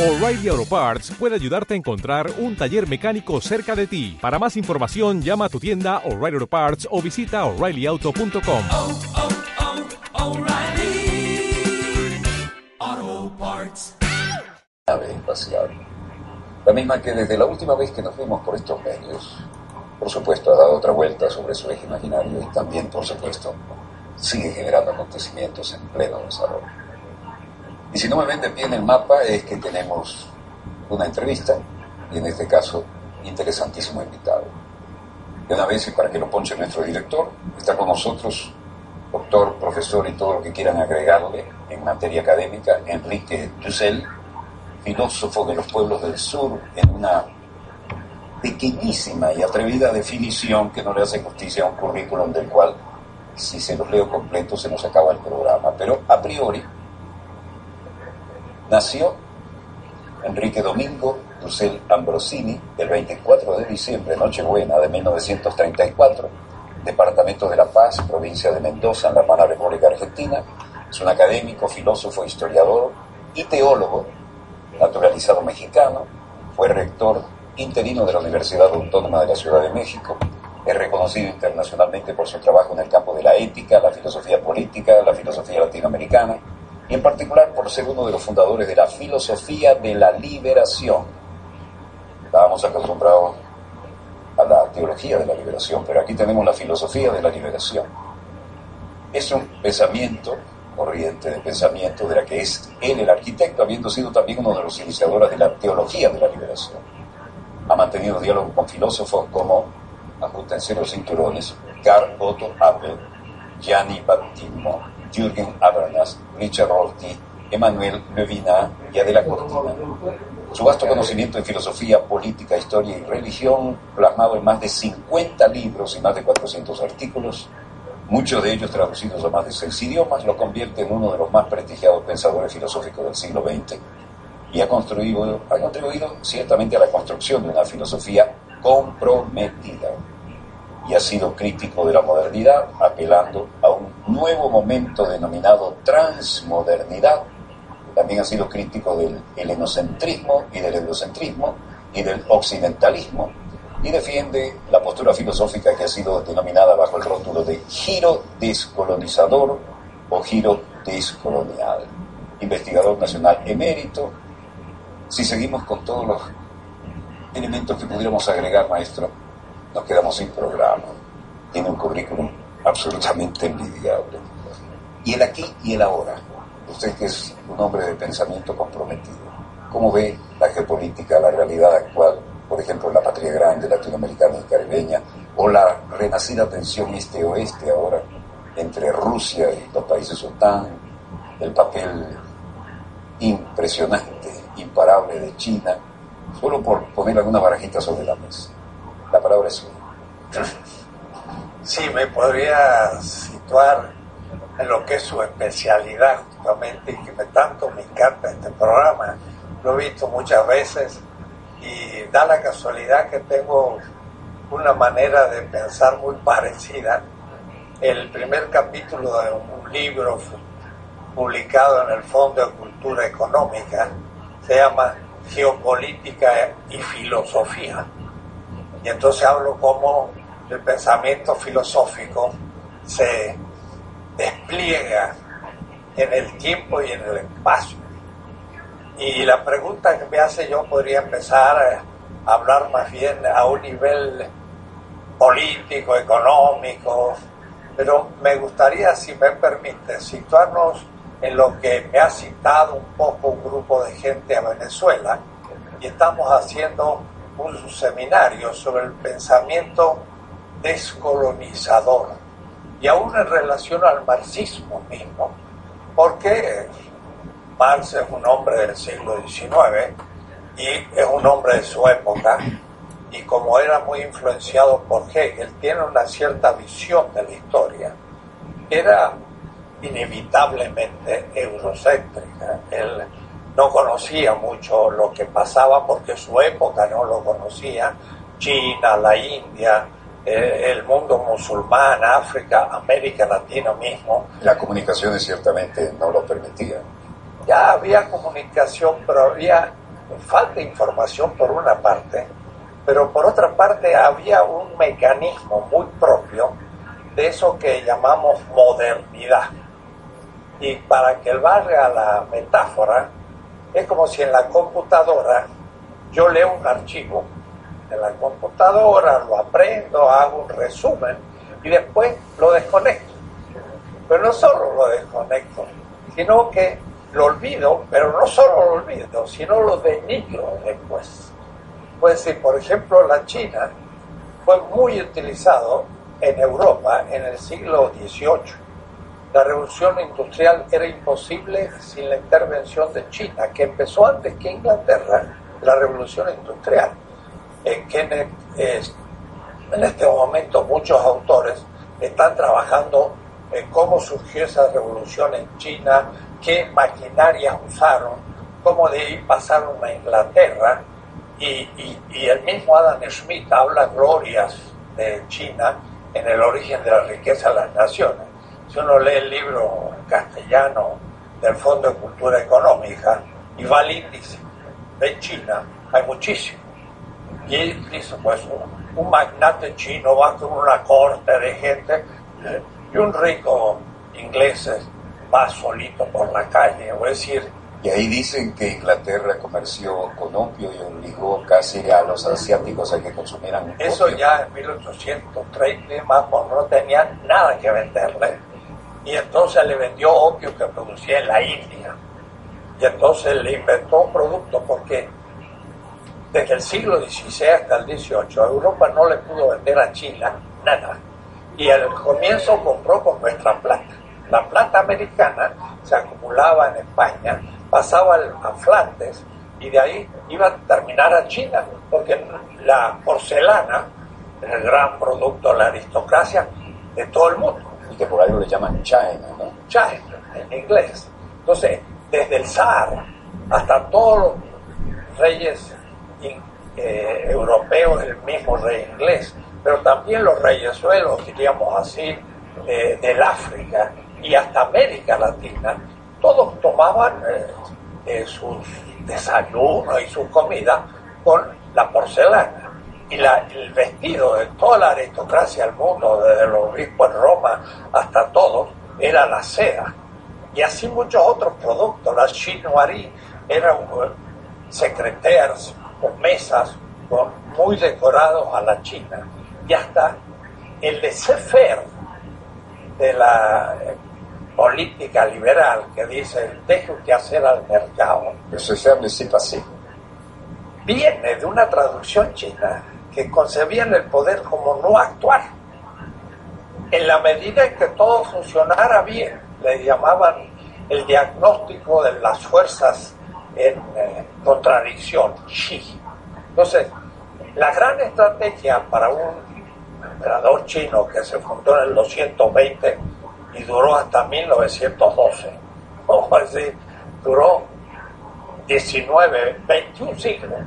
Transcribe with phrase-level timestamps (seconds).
[0.00, 4.16] O'Reilly Auto Parts puede ayudarte a encontrar un taller mecánico cerca de ti.
[4.18, 8.62] Para más información, llama a tu tienda O'Reilly Auto Parts o visita oreillyauto.com.
[8.72, 8.98] oh,
[14.88, 15.68] oh, espacial.
[16.64, 19.36] La misma que desde la última vez que nos vimos por estos medios,
[19.98, 23.54] por supuesto ha dado otra vuelta sobre su eje imaginario y también, por supuesto,
[24.16, 26.89] sigue generando acontecimientos en pleno desarrollo.
[27.92, 30.28] Y si no me ven de pie en el mapa es que tenemos
[30.88, 31.56] una entrevista
[32.12, 32.84] y en este caso
[33.24, 34.44] interesantísimo invitado.
[35.48, 38.52] De una vez y para que lo ponche nuestro director, está con nosotros
[39.10, 44.04] doctor, profesor y todo lo que quieran agregarle en materia académica, Enrique Dussel,
[44.84, 47.24] filósofo de los pueblos del sur, en una
[48.40, 52.74] pequeñísima y atrevida definición que no le hace justicia a un currículum del cual,
[53.34, 55.72] si se los leo completo, se nos acaba el programa.
[55.76, 56.62] Pero a priori,
[58.70, 59.14] nació
[60.22, 66.28] Enrique Domingo Dussel Ambrosini el 24 de diciembre, Nochebuena de 1934,
[66.84, 70.42] departamento de La Paz, provincia de Mendoza, en la hermana República Argentina.
[70.88, 72.92] Es un académico, filósofo, historiador
[73.34, 74.06] y teólogo
[74.78, 76.06] naturalizado mexicano,
[76.54, 77.22] fue rector
[77.56, 80.16] interino de la Universidad Autónoma de la Ciudad de México,
[80.64, 84.92] es reconocido internacionalmente por su trabajo en el campo de la ética, la filosofía política,
[85.04, 86.38] la filosofía latinoamericana
[86.90, 91.04] y en particular por ser uno de los fundadores de la filosofía de la liberación.
[92.26, 93.36] Estábamos acostumbrados
[94.36, 97.86] a la teología de la liberación, pero aquí tenemos la filosofía de la liberación.
[99.12, 100.36] Es un pensamiento
[100.76, 104.64] corriente de pensamiento de la que es él el arquitecto, habiendo sido también uno de
[104.64, 106.78] los iniciadores de la teología de la liberación.
[107.68, 109.66] Ha mantenido diálogo con filósofos como,
[110.20, 112.98] ajustense los cinturones, Karl Otto Appel,
[113.60, 114.80] Gianni Battimo,
[115.12, 117.16] Jürgen Habermas, Richard Rorty,
[117.50, 119.74] Emmanuel Levinas y Adela Cortina.
[120.52, 125.96] Su vasto conocimiento en filosofía, política, historia y religión, plasmado en más de 50 libros
[125.96, 127.48] y más de 400 artículos,
[128.08, 131.30] muchos de ellos traducidos a más de seis idiomas, lo convierte en uno de los
[131.30, 133.78] más prestigiados pensadores filosóficos del siglo XX
[134.52, 139.90] y ha, ha contribuido ciertamente a la construcción de una filosofía comprometida
[140.88, 147.22] y ha sido crítico de la modernidad, apelando a un nuevo momento denominado transmodernidad.
[147.94, 151.54] También ha sido crítico del helenocentrismo y del eurocentrismo
[151.92, 153.30] y del occidentalismo,
[153.82, 159.58] y defiende la postura filosófica que ha sido denominada bajo el rótulo de giro descolonizador
[160.08, 161.84] o giro descolonial.
[162.40, 164.10] Investigador nacional emérito.
[165.08, 166.22] Si seguimos con todos los
[167.34, 169.10] elementos que pudiéramos agregar, maestro,
[169.74, 170.84] nos quedamos sin programa.
[171.52, 172.30] Tiene un currículum
[172.64, 174.18] absolutamente envidiable.
[175.04, 176.16] Y el aquí y el ahora.
[176.68, 179.18] Usted que es un hombre de pensamiento comprometido.
[179.72, 182.20] ¿Cómo ve la geopolítica, la realidad actual
[182.50, 185.00] por ejemplo, la patria grande latinoamericana y caribeña,
[185.36, 188.02] o la renacida tensión este-oeste ahora
[188.56, 190.66] entre Rusia y los países OTAN,
[191.38, 192.08] el papel
[193.20, 195.76] impresionante, imparable de China,
[196.40, 198.50] solo por poner alguna barajita sobre la mesa.
[199.12, 199.66] La palabra es.
[201.62, 203.90] Sí, me podría situar
[204.58, 209.16] en lo que es su especialidad justamente y que me, tanto me encanta este programa.
[209.64, 211.00] Lo he visto muchas veces
[211.60, 213.78] y da la casualidad que tengo
[214.50, 217.02] una manera de pensar muy parecida.
[217.80, 220.18] El primer capítulo de un libro
[221.14, 223.88] publicado en el Fondo de Cultura Económica
[224.46, 224.94] se llama
[225.28, 227.84] Geopolítica y Filosofía.
[228.82, 230.10] Y entonces hablo cómo
[230.48, 232.32] el pensamiento filosófico
[232.84, 233.36] se
[234.16, 235.14] despliega
[235.96, 237.78] en el tiempo y en el espacio.
[238.98, 241.82] Y la pregunta que me hace yo podría empezar
[242.26, 244.26] a hablar más bien a un nivel
[245.18, 247.14] político, económico,
[247.76, 250.84] pero me gustaría, si me permite, situarnos
[251.22, 255.18] en lo que me ha citado un poco un grupo de gente a Venezuela
[255.80, 257.02] y estamos haciendo
[257.40, 259.98] un seminario sobre el pensamiento
[260.62, 262.10] descolonizador
[262.80, 265.30] y aún en relación al marxismo mismo,
[265.94, 266.68] porque
[267.58, 269.94] Marx es un hombre del siglo XIX
[270.56, 272.38] y es un hombre de su época
[273.10, 277.94] y como era muy influenciado por Hegel, tiene una cierta visión de la historia.
[278.68, 279.12] Era
[279.82, 282.60] inevitablemente eurocéntrica.
[282.70, 283.04] Él
[283.56, 287.94] no conocía mucho lo que pasaba porque su época no lo conocía.
[288.38, 289.86] China, la India,
[290.24, 294.26] eh, el mundo musulmán, África, América Latina mismo.
[294.40, 297.00] Las comunicaciones ciertamente no lo permitían
[297.46, 299.72] ya había comunicación, pero había
[300.26, 302.26] falta de información por una parte,
[302.86, 306.52] pero por otra parte había un mecanismo muy propio
[307.14, 309.50] de eso que llamamos modernidad.
[310.60, 313.08] Y para que valga la metáfora,
[313.74, 315.46] es como si en la computadora
[316.12, 317.24] yo leo un archivo
[317.90, 321.16] en la computadora, lo aprendo, hago un resumen
[321.62, 323.12] y después lo desconecto.
[324.08, 325.66] Pero no solo lo desconecto,
[326.14, 326.78] sino que
[327.12, 331.32] lo olvido, pero no solo lo olvido, sino lo denigro después.
[331.98, 333.70] Pues decir, por ejemplo, la China
[334.44, 335.84] fue muy utilizado
[336.20, 338.69] en Europa en el siglo XVIII.
[339.32, 345.22] La revolución industrial era imposible sin la intervención de China, que empezó antes que Inglaterra,
[345.62, 346.90] la revolución industrial.
[347.64, 347.86] En
[349.84, 351.64] este momento muchos autores
[352.00, 353.14] están trabajando
[353.52, 356.10] en cómo surgió esa revolución en China,
[356.42, 358.14] qué maquinarias usaron,
[358.64, 360.82] cómo de ahí pasaron a Inglaterra,
[361.38, 361.68] y,
[362.12, 364.58] y, el mismo Adam Smith habla glorias
[364.96, 365.78] de China
[366.12, 368.29] en el origen de la riqueza de las naciones.
[368.72, 370.96] Si uno lee el libro en castellano
[371.42, 373.20] del Fondo de Cultura Económica
[373.56, 374.38] y va al índice
[375.00, 375.62] de China,
[375.92, 376.60] hay muchísimo.
[377.48, 382.04] Y él dice, pues un, un magnate chino va con una corte de gente
[382.44, 382.62] eh,
[382.92, 383.80] y un rico
[384.14, 384.70] inglés
[385.32, 387.50] va solito por la calle, o decir...
[387.82, 393.02] Y ahí dicen que Inglaterra comerció con opio y obligó casi a los asiáticos a
[393.02, 398.49] que consumieran Eso ya en 1830 más no tenían nada que venderle.
[399.04, 401.94] Y entonces le vendió opio que producía en la India.
[402.80, 405.08] Y entonces le inventó un producto porque
[406.32, 410.32] desde el siglo XVI hasta el XVIII Europa no le pudo vender a China
[410.64, 410.98] nada.
[411.56, 414.00] Y al comienzo compró con nuestra plata
[414.30, 415.52] la plata americana
[415.82, 419.24] se acumulaba en España, pasaba a Flandes
[419.58, 422.24] y de ahí iba a terminar a China, porque
[422.64, 423.86] la porcelana
[424.40, 426.48] el gran producto de la aristocracia
[426.94, 427.69] de todo el mundo.
[428.00, 429.52] Que por ahí lo llaman China, ¿no?
[429.68, 430.00] China,
[430.34, 431.06] en inglés.
[431.40, 431.80] Entonces,
[432.10, 433.04] desde el zar
[433.50, 435.76] hasta todos los reyes
[436.22, 442.16] eh, europeos, el mismo rey inglés, pero también los reyes suelos, diríamos así,
[442.66, 443.92] del África,
[444.22, 445.76] y hasta América Latina,
[446.20, 447.46] todos tomaban eh,
[448.06, 448.58] eh, sus
[449.06, 450.80] desayunos y sus comidas
[451.24, 451.42] con
[451.74, 452.69] la porcelana.
[453.10, 458.30] Y el vestido de toda la aristocracia del mundo, desde los obispos en Roma hasta
[458.30, 458.68] todos,
[459.00, 459.92] era la seda.
[460.54, 462.14] Y así muchos otros productos.
[462.14, 463.10] La chinoiserie
[463.48, 464.10] eran uh,
[464.68, 466.76] secretarios o mesas
[467.56, 469.26] muy decorados a la china.
[469.66, 470.16] Y hasta
[470.80, 471.82] el laissez-faire
[472.96, 473.76] de la
[474.54, 478.32] política liberal que dice deje usted hacer al mercado.
[479.34, 479.64] Así.
[480.84, 482.82] Viene de una traducción china
[483.14, 485.42] que concebía el poder como no actuar.
[486.90, 490.48] En la medida en que todo funcionara bien, le llamaban
[490.88, 493.14] el diagnóstico de las fuerzas
[493.54, 496.00] en eh, contradicción, Xi.
[496.48, 496.88] Entonces,
[497.54, 499.34] la gran estrategia para un
[500.02, 502.98] emperador chino que se fundó en el 220
[503.54, 505.50] y duró hasta 1912.
[506.06, 506.72] Ojo, así,
[507.22, 507.62] duró
[508.66, 510.60] 19, 21 siglos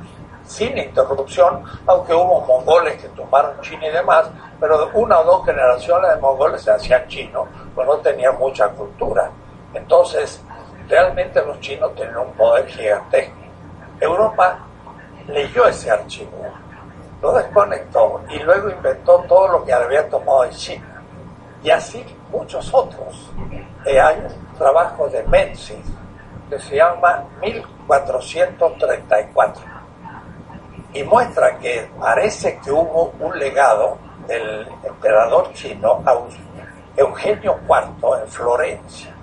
[0.46, 4.30] sin interrupción, aunque hubo mongoles que tomaron China y demás,
[4.60, 9.30] pero una o dos generaciones de mongoles se hacían chinos, pues no tenían mucha cultura.
[9.72, 10.42] Entonces,
[10.88, 13.36] realmente los chinos tenían un poder gigantesco.
[14.00, 14.58] Europa
[15.28, 16.46] leyó ese archivo,
[17.22, 21.02] lo desconectó y luego inventó todo lo que había tomado de China.
[21.62, 23.30] Y así muchos otros.
[23.86, 25.86] Eh, hay un trabajo de Menzies
[26.50, 29.74] que se llama 1434
[30.94, 36.02] y muestra que parece que hubo un legado del emperador chino
[36.96, 39.14] Eugenio IV en Florencia.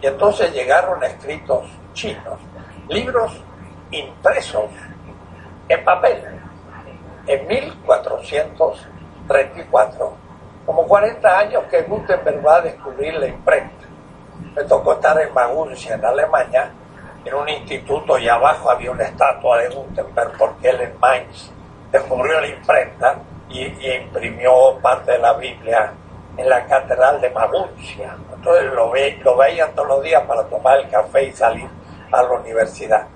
[0.00, 2.40] Y entonces llegaron escritos chinos,
[2.88, 3.38] libros
[3.90, 4.70] impresos
[5.68, 6.24] en papel,
[7.26, 10.12] en 1434
[10.64, 13.84] como 40 años que Gutenberg va a descubrir la imprenta.
[14.54, 16.72] Me tocó estar en Maguncia, en Alemania,
[17.24, 21.50] en un instituto y abajo había una estatua de Gutenberg porque él en Mainz
[21.92, 25.92] descubrió la imprenta y, imprimió parte de la Biblia
[26.36, 28.16] en la catedral de Maguncia.
[28.34, 31.68] Entonces lo, ve, lo veían todos los días para tomar el café y salir
[32.12, 33.06] a la universidad.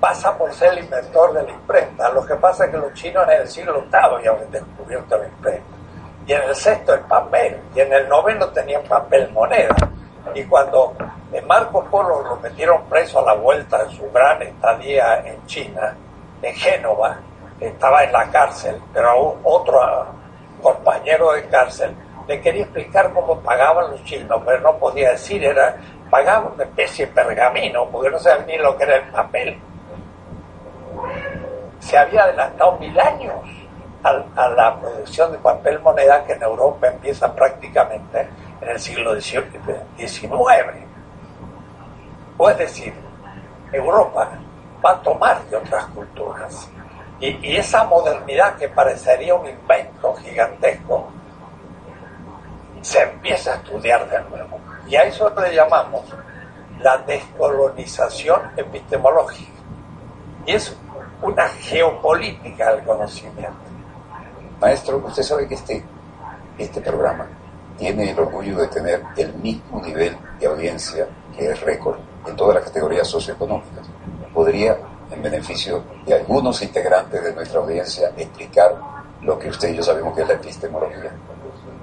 [0.00, 2.10] Pasa por ser el inventor de la imprenta.
[2.10, 3.90] Lo que pasa es que los chinos en el siglo VIII
[4.24, 5.74] ya habían descubierto la imprenta
[6.26, 9.74] y en el sexto el papel, y en el noveno tenían papel moneda.
[10.34, 10.94] Y cuando
[11.46, 15.94] Marco Polo lo metieron preso a la vuelta de su gran estadía en China,
[16.42, 17.18] en Génova,
[17.60, 20.06] estaba en la cárcel, pero otro
[20.62, 21.94] compañero de cárcel
[22.26, 25.76] le quería explicar cómo pagaban los chinos, pero no podía decir, era
[26.10, 29.58] pagaban una especie de pergamino, porque no sabían ni lo que era el papel.
[31.80, 33.34] Se había adelantado mil años
[34.02, 38.28] a, la producción de papel moneda que en Europa empieza prácticamente
[38.64, 40.84] en el siglo XIX.
[42.36, 42.94] O es decir,
[43.72, 44.30] Europa
[44.84, 46.68] va a tomar de otras culturas.
[47.20, 51.08] Y, esa modernidad que parecería un invento gigantesco,
[52.82, 54.58] se empieza a estudiar de nuevo.
[54.86, 56.02] Y a eso le llamamos
[56.80, 59.52] la descolonización epistemológica.
[60.44, 60.76] Y es
[61.22, 63.54] una geopolítica del conocimiento.
[64.60, 65.82] Maestro, usted sabe que este,
[66.58, 67.26] este programa
[67.78, 72.56] tiene el orgullo de tener el mismo nivel de audiencia que es récord en todas
[72.56, 73.86] las categorías socioeconómicas.
[74.32, 74.76] ¿Podría
[75.10, 78.74] en beneficio de algunos integrantes de nuestra audiencia, explicar
[79.22, 81.12] lo que usted y yo sabemos que es la epistemología.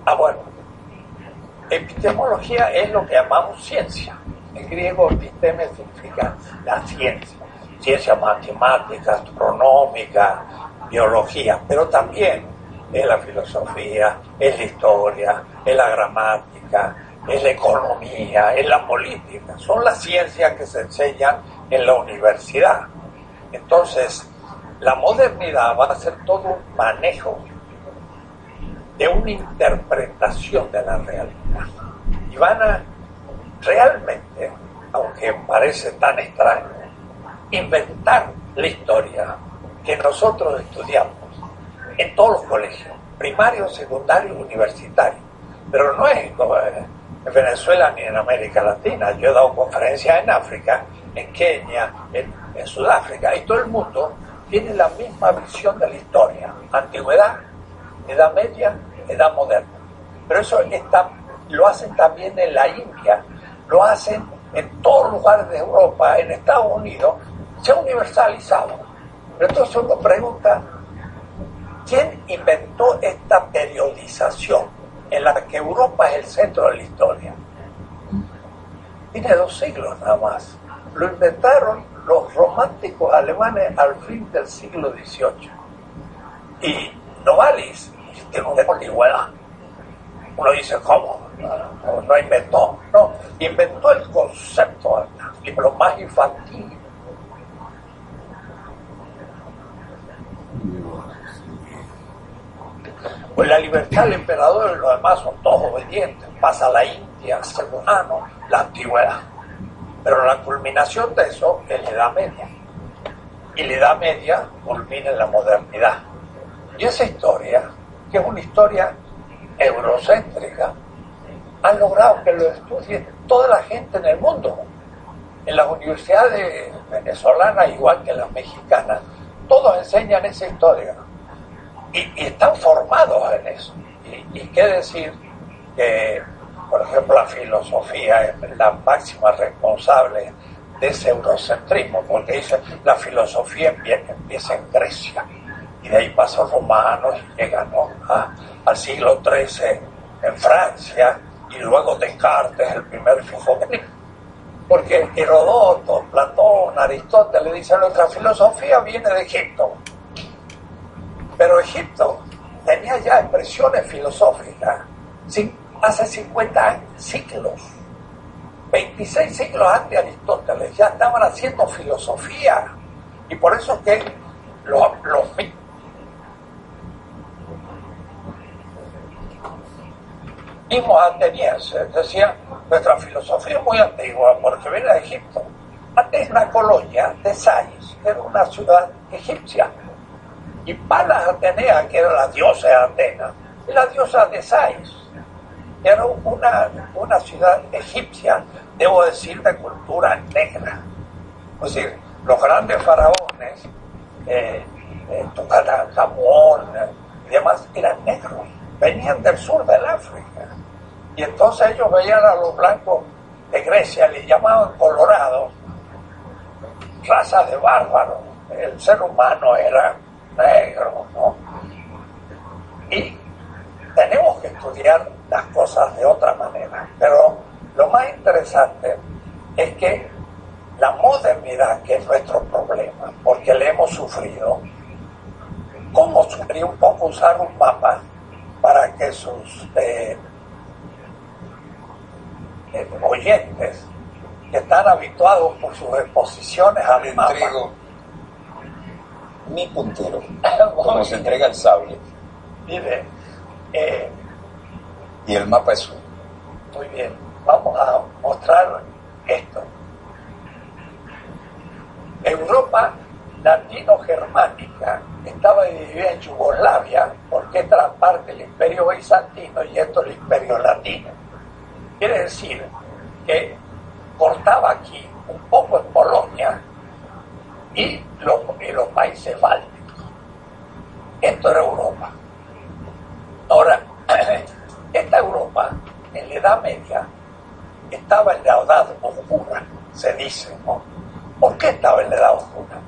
[0.06, 0.40] Ah, bueno.
[1.70, 4.18] Epistemología es lo que llamamos ciencia.
[4.54, 7.38] En griego, episteme significa la ciencia.
[7.80, 10.44] Ciencia matemática, astronómica,
[10.90, 12.46] biología, pero también
[12.94, 16.96] es la filosofía, es la historia, es la gramática,
[17.28, 19.58] es la economía, es la política.
[19.58, 22.88] Son las ciencias que se enseñan en la universidad.
[23.52, 24.30] Entonces,
[24.80, 27.38] la modernidad va a ser todo un manejo
[28.98, 31.68] de una interpretación de la realidad.
[32.30, 32.84] Y van a
[33.62, 34.52] realmente,
[34.92, 36.70] aunque parece tan extraño,
[37.52, 39.36] inventar la historia
[39.84, 41.21] que nosotros estudiamos
[41.98, 45.22] en todos los colegios, primarios, secundarios, universitarios.
[45.72, 49.12] Pero no es como en Venezuela ni en América Latina.
[49.18, 50.84] Yo he dado conferencias en África,
[51.16, 54.14] en Kenia, en en Sudáfrica y todo el mundo
[54.50, 57.38] tiene la misma visión de la historia, antigüedad,
[58.08, 59.70] edad media, edad moderna.
[60.28, 61.10] Pero eso está,
[61.50, 63.24] lo hacen también en la India,
[63.68, 67.16] lo hacen en todos lugares de Europa, en Estados Unidos,
[67.62, 68.74] se ha universalizado.
[69.38, 70.62] Pero entonces uno pregunta,
[71.92, 74.68] ¿quién inventó esta periodización
[75.10, 77.36] en la que Europa es el centro de la historia?
[79.12, 80.58] Tiene dos siglos nada más.
[80.96, 85.52] Lo inventaron los románticos alemanes al fin del siglo XVIII.
[86.62, 86.92] Y
[87.26, 87.92] Novalis,
[88.32, 89.28] que no igualdad.
[90.38, 91.20] Uno dice, ¿cómo?
[91.40, 95.06] No, no, inventó, no, inventó el concepto,
[95.58, 96.72] lo más infantil.
[103.42, 106.30] Pues la libertad del emperador y los demás son todos obedientes.
[106.40, 109.20] Pasa la India, ser humano, la antigüedad.
[110.04, 112.48] Pero la culminación de eso es la Edad Media.
[113.56, 116.04] Y la Edad Media culmina en la modernidad.
[116.78, 117.64] Y esa historia,
[118.12, 118.94] que es una historia
[119.58, 120.74] eurocéntrica,
[121.64, 124.56] han logrado que lo estudie toda la gente en el mundo.
[125.48, 129.02] En las universidades venezolanas, igual que en las mexicanas,
[129.48, 130.96] todos enseñan esa historia.
[131.94, 133.74] Y, están formados en eso.
[134.34, 135.14] Y, y qué decir
[135.76, 136.22] que
[136.72, 140.34] por ejemplo, la filosofía es la máxima responsable
[140.80, 145.26] de ese eurocentrismo, porque dice la filosofía empieza en Grecia
[145.84, 147.68] y de ahí pasa a romanos y llega
[148.66, 149.82] al siglo XIII
[150.24, 151.20] en Francia
[151.50, 153.60] y luego Descartes, el primer filósofo.
[154.70, 159.74] Porque Herodoto, Platón, Aristóteles dicen nuestra filosofía viene de Egipto.
[161.42, 162.20] Pero Egipto
[162.64, 164.82] tenía ya expresiones filosóficas
[165.82, 167.60] hace 50 años, siglos,
[168.72, 172.68] 26 siglos antes de Aristóteles, ya estaban haciendo filosofía.
[173.28, 174.04] Y por eso que
[174.66, 175.36] los, los
[180.70, 182.36] mismos atenienses decían,
[182.70, 185.42] nuestra filosofía es muy antigua porque viene de Egipto.
[185.96, 189.72] Antes una colonia de Sais, era una ciudad egipcia.
[190.66, 193.34] Y Palas Atenea, que era la diosa de Atenas,
[193.68, 195.02] la diosa de Sais
[195.84, 198.44] era una, una ciudad egipcia,
[198.78, 200.80] debo decir, de cultura negra.
[201.64, 203.66] Es decir, los grandes faraones,
[204.28, 204.66] eh, eh,
[205.10, 205.26] eh
[207.26, 208.42] y demás, eran negros,
[208.80, 210.48] venían del sur del África.
[211.16, 213.04] Y entonces ellos veían a los blancos
[213.52, 215.52] de Grecia, le llamaban colorados,
[217.08, 218.18] raza de bárbaros.
[218.52, 219.96] El ser humano era
[220.38, 221.36] negro, ¿no?
[222.90, 223.18] Y
[223.96, 226.88] tenemos que estudiar las cosas de otra manera.
[227.00, 227.38] Pero
[227.76, 228.98] lo más interesante
[229.58, 230.10] es que
[230.80, 234.62] la modernidad, que es nuestro problema, porque le hemos sufrido,
[235.94, 238.02] ¿cómo sufrir un poco usar un mapa
[238.62, 240.18] para que sus eh,
[242.74, 243.86] eh, oyentes
[244.50, 247.36] que están habituados por sus exposiciones al mapa?
[249.54, 250.22] Mi puntero,
[250.76, 251.98] como se entrega el sable,
[252.66, 253.04] Mire,
[253.74, 254.10] eh,
[255.26, 256.00] y el mapa es suyo.
[256.76, 257.14] Muy bien,
[257.46, 258.82] vamos a mostrar
[259.28, 259.64] esto.
[262.24, 262.94] Europa
[263.44, 270.12] latino-germánica estaba dividida en Yugoslavia porque esta era parte del imperio bizantino y esto el
[270.12, 271.10] imperio latino.
[271.98, 272.64] Quiere decir
[273.26, 273.56] que
[274.18, 276.62] cortaba aquí un poco en Polonia
[277.76, 280.06] y los, y los países bálticos.
[281.22, 282.12] Esto era Europa.
[283.50, 283.82] Ahora,
[284.94, 285.72] esta Europa,
[286.14, 287.08] en la Edad Media,
[287.90, 289.64] estaba en la Edad Oscura,
[289.94, 290.82] se dice, ¿no?
[291.40, 292.80] ¿Por qué estaba en la Edad Oscura?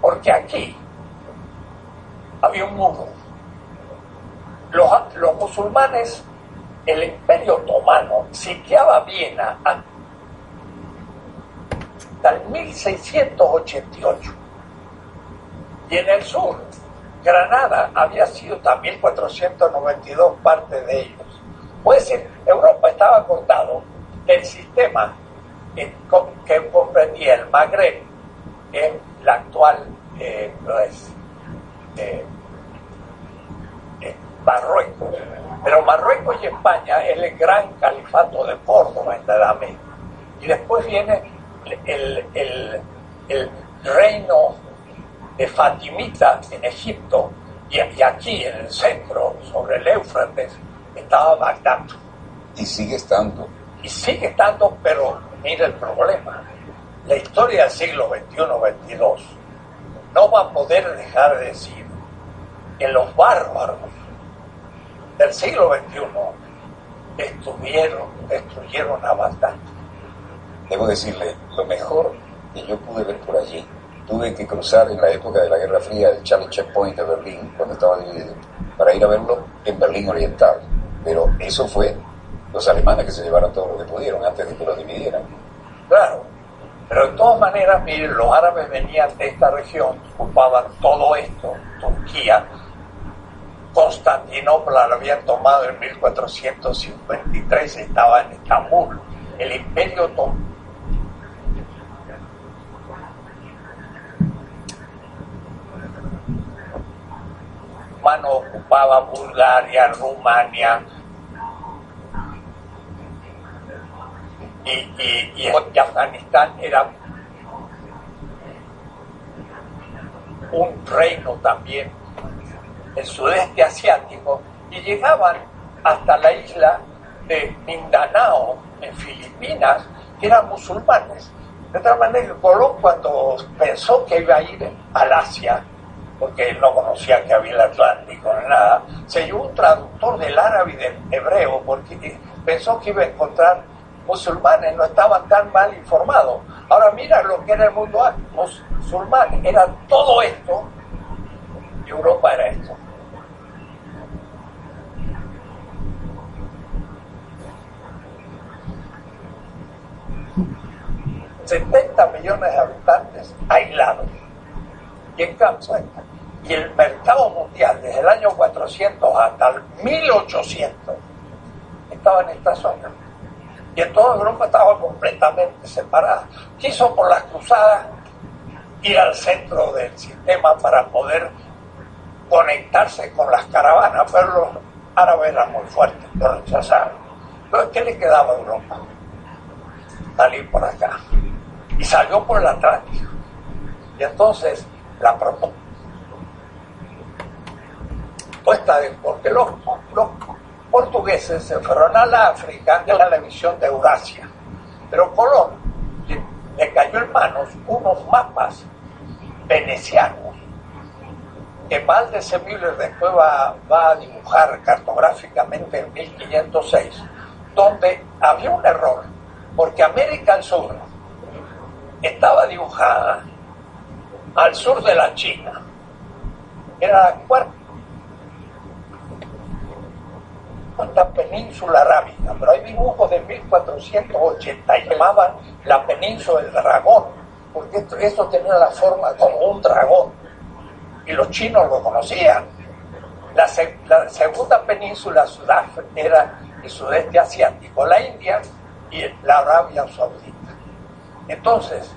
[0.00, 0.76] Porque aquí
[2.42, 3.06] había un muro.
[4.70, 6.24] Los, los musulmanes,
[6.86, 9.58] el Imperio Otomano, sitiaba Viena
[12.22, 14.32] hasta el 1688.
[15.88, 16.56] Y en el sur,
[17.24, 21.40] Granada había sido también 492 parte de ellos.
[21.82, 23.82] Puede decir, Europa estaba cortado
[24.26, 25.14] del sistema
[25.74, 28.02] que, co- que comprendía el Magreb,
[28.72, 28.92] es
[29.24, 29.78] la actual
[30.18, 30.52] eh,
[31.96, 32.24] eh,
[34.02, 35.08] eh, Marruecos.
[35.64, 39.78] Pero Marruecos y España es el gran califato de Córdoba en la Edad Media.
[40.40, 41.22] Y después viene
[41.86, 42.80] el, el-
[43.28, 43.50] el
[43.84, 44.54] reino
[45.36, 47.30] de Fatimita en Egipto
[47.70, 50.52] y, y aquí en el centro, sobre el Éufrates,
[50.96, 51.80] estaba Bagdad.
[52.56, 53.48] Y sigue estando.
[53.82, 56.42] Y sigue estando, pero mira el problema.
[57.06, 58.98] La historia del siglo XXI-XXII
[60.14, 61.86] no va a poder dejar de decir
[62.78, 63.78] que los bárbaros
[65.18, 66.00] del siglo XXI
[67.16, 69.54] destruyeron, destruyeron a Bagdad.
[70.70, 72.12] Debo decirle, lo mejor
[72.54, 73.66] que yo pude ver por allí,
[74.06, 77.52] tuve que cruzar en la época de la Guerra Fría el Charlie Checkpoint de Berlín,
[77.56, 78.32] cuando estaba dividido,
[78.78, 80.60] para ir a verlo en Berlín Oriental.
[81.04, 81.96] Pero eso fue
[82.52, 85.22] los alemanes que se llevaron todo lo que pudieron antes de que lo dividieran.
[85.88, 86.22] Claro,
[86.88, 92.44] pero de todas maneras, miren, los árabes venían de esta región, ocupaban todo esto, Turquía,
[93.72, 99.00] Constantinopla lo habían tomado en 1453, estaba en Estambul,
[99.38, 100.49] el imperio otomano.
[108.02, 110.80] Ocupaba Bulgaria, Rumania,
[114.64, 116.90] y, y, y y Afganistán era
[120.52, 121.90] un reino también,
[122.96, 125.36] el sudeste asiático, y llegaban
[125.84, 126.80] hasta la isla
[127.26, 129.86] de Mindanao, en Filipinas,
[130.18, 131.30] que eran musulmanes.
[131.72, 135.64] De tal manera que Colón cuando pensó que iba a ir al Asia,
[136.20, 140.38] porque él no conocía que había el Atlántico ni nada, se llevó un traductor del
[140.38, 143.62] árabe y del hebreo, porque pensó que iba a encontrar
[144.06, 146.42] musulmanes, no estaban tan mal informados.
[146.68, 148.04] Ahora mira lo que era el mundo
[148.34, 150.68] musulmán, era todo esto,
[151.86, 152.76] y Europa era esto.
[161.46, 164.19] 70 millones de habitantes aislados.
[165.16, 165.36] Y en
[166.42, 170.96] y el mercado mundial desde el año 400 hasta el 1800
[171.90, 172.90] estaba en esta zona.
[173.76, 176.24] Y en toda Europa estaba completamente separada.
[176.58, 177.86] Quiso por las cruzadas
[178.82, 181.30] ir al centro del sistema para poder
[182.28, 184.48] conectarse con las caravanas, pero los
[184.94, 186.96] árabes eran muy fuertes, lo rechazaron.
[187.44, 188.76] Entonces, ¿qué le quedaba a Europa?
[190.16, 190.98] Salir por acá
[191.80, 193.10] y salió por el Atlántico.
[193.98, 194.66] Y entonces
[195.00, 195.56] la propuesta.
[198.80, 199.48] De, porque los,
[200.70, 204.28] portugueses se fueron a la África, era la visión de Eurasia,
[204.88, 205.50] pero Colón
[206.56, 208.64] le, cayó en manos unos mapas
[209.46, 210.36] venecianos
[211.68, 217.02] que Valdez Müller después va, va a dibujar cartográficamente en 1506,
[217.54, 219.04] donde había un error,
[219.56, 220.74] porque América del Sur
[222.02, 223.24] estaba dibujada
[224.34, 225.52] al sur de la China.
[226.80, 227.52] Era la cuarta.
[230.94, 235.32] la península arábiga, pero hay dibujos de 1480 y llamaban
[235.64, 237.04] la península del dragón,
[237.52, 240.10] porque esto, esto tenía la forma como un dragón,
[241.04, 242.44] y los chinos lo conocían.
[243.34, 248.40] La, se- la segunda península Sudáfrica era el sudeste asiático, la India
[248.90, 250.54] y la Arabia Saudita.
[251.28, 251.94] Entonces,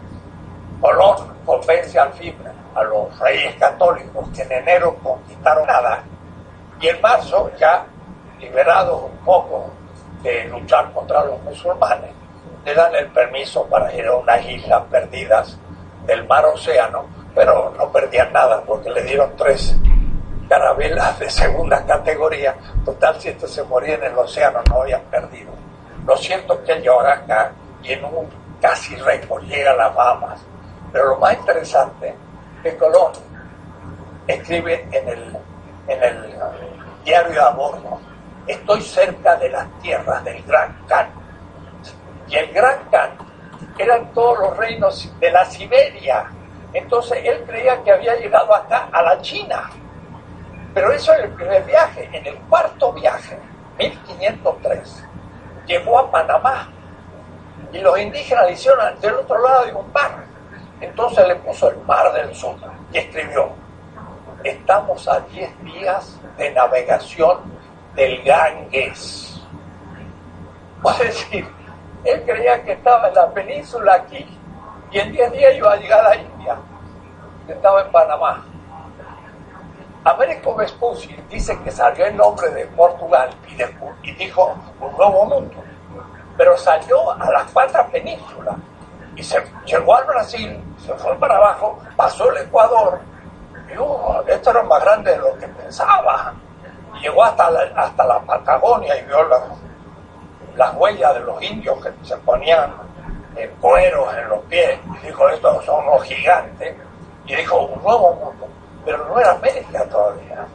[0.83, 1.15] Colón
[1.45, 2.35] convence al fin
[2.75, 6.03] a los reyes católicos que en enero conquistaron nada
[6.77, 7.85] y en marzo, ya
[8.37, 9.71] liberados un poco
[10.21, 12.11] de luchar contra los musulmanes,
[12.65, 15.57] le dan el permiso para ir a unas islas perdidas
[16.05, 19.77] del mar océano, pero no perdían nada porque le dieron tres
[20.49, 22.55] carabelas de segunda categoría.
[22.83, 25.53] Total, si esto se moría en el océano, no habían perdido.
[26.05, 28.27] Lo cierto que él acá y en un
[28.59, 30.52] casi récord las Bahamas.
[30.93, 32.15] Pero lo más interesante
[32.63, 33.11] es que Colón
[34.27, 35.37] escribe en el,
[35.87, 36.35] en el
[37.03, 37.99] diario a bordo,
[38.47, 41.07] estoy cerca de las tierras del Gran Khan.
[42.29, 43.09] Y el Gran Khan
[43.77, 46.27] eran todos los reinos de la Siberia.
[46.73, 49.69] Entonces él creía que había llegado acá a la China.
[50.75, 52.09] Pero eso en el primer viaje.
[52.13, 53.37] En el cuarto viaje,
[53.79, 55.07] 1503,
[55.65, 56.69] llegó a Panamá.
[57.71, 60.22] Y los indígenas le hicieron del otro lado de un mar.
[60.83, 62.55] Entonces le puso el mar del sur
[62.91, 63.51] y escribió,
[64.43, 67.37] estamos a 10 días de navegación
[67.95, 69.41] del Ganges.
[70.85, 71.47] Es decir,
[72.03, 74.27] él creía que estaba en la península aquí
[74.91, 76.57] y en 10 días iba a llegar a India,
[77.47, 78.43] que estaba en Panamá.
[80.03, 85.63] Américo Vespucci dice que salió en nombre de Portugal y, y dijo un nuevo mundo,
[86.35, 88.57] pero salió a las cuatro penínsulas
[89.15, 92.99] y se llegó al Brasil, se fue para abajo, pasó el Ecuador.
[93.73, 96.33] Y uh, esto era más grande de lo que pensaba.
[97.01, 99.41] Llegó hasta la, hasta la Patagonia y vio la-
[100.55, 102.71] las huellas de los indios que se ponían
[103.35, 104.79] en cueros en los pies.
[105.01, 106.75] Y dijo estos son los gigantes.
[107.25, 108.47] Y dijo un nuevo mundo.
[108.85, 110.45] Pero no era América todavía.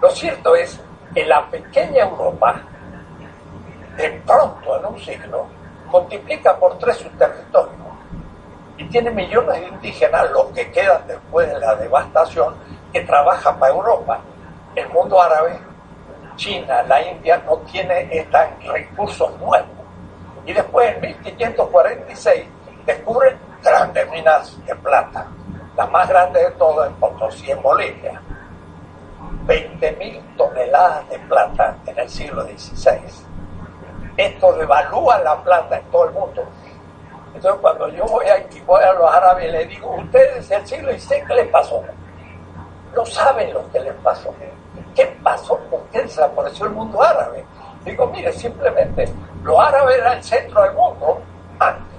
[0.00, 0.80] Lo cierto es
[1.14, 2.54] que la pequeña Europa
[3.96, 5.46] de pronto en un siglo
[5.92, 7.82] multiplica por tres su territorio
[8.78, 12.54] y tiene millones de indígenas los que quedan después de la devastación
[12.92, 14.20] que trabajan para Europa
[14.74, 15.60] el mundo árabe
[16.36, 19.68] China, la India no tiene estos recursos nuevos.
[20.46, 22.44] Y después, en 1546,
[22.86, 25.26] descubren grandes minas de plata.
[25.76, 28.20] La más grande de todas en Potosí, en Bolivia.
[29.46, 33.31] 20.000 toneladas de plata en el siglo XVI.
[34.16, 36.44] Esto devalúa la plata en todo el mundo.
[37.34, 41.24] Entonces, cuando yo voy aquí, voy a los árabes les digo, ustedes el siglo XVI,
[41.26, 41.82] ¿qué les pasó?
[42.94, 44.34] No saben lo que les pasó.
[44.94, 45.58] ¿Qué pasó?
[45.70, 47.44] ¿Por qué desapareció el mundo árabe?
[47.84, 51.22] Digo, mire, simplemente, los árabes eran el centro del mundo
[51.58, 51.92] antes.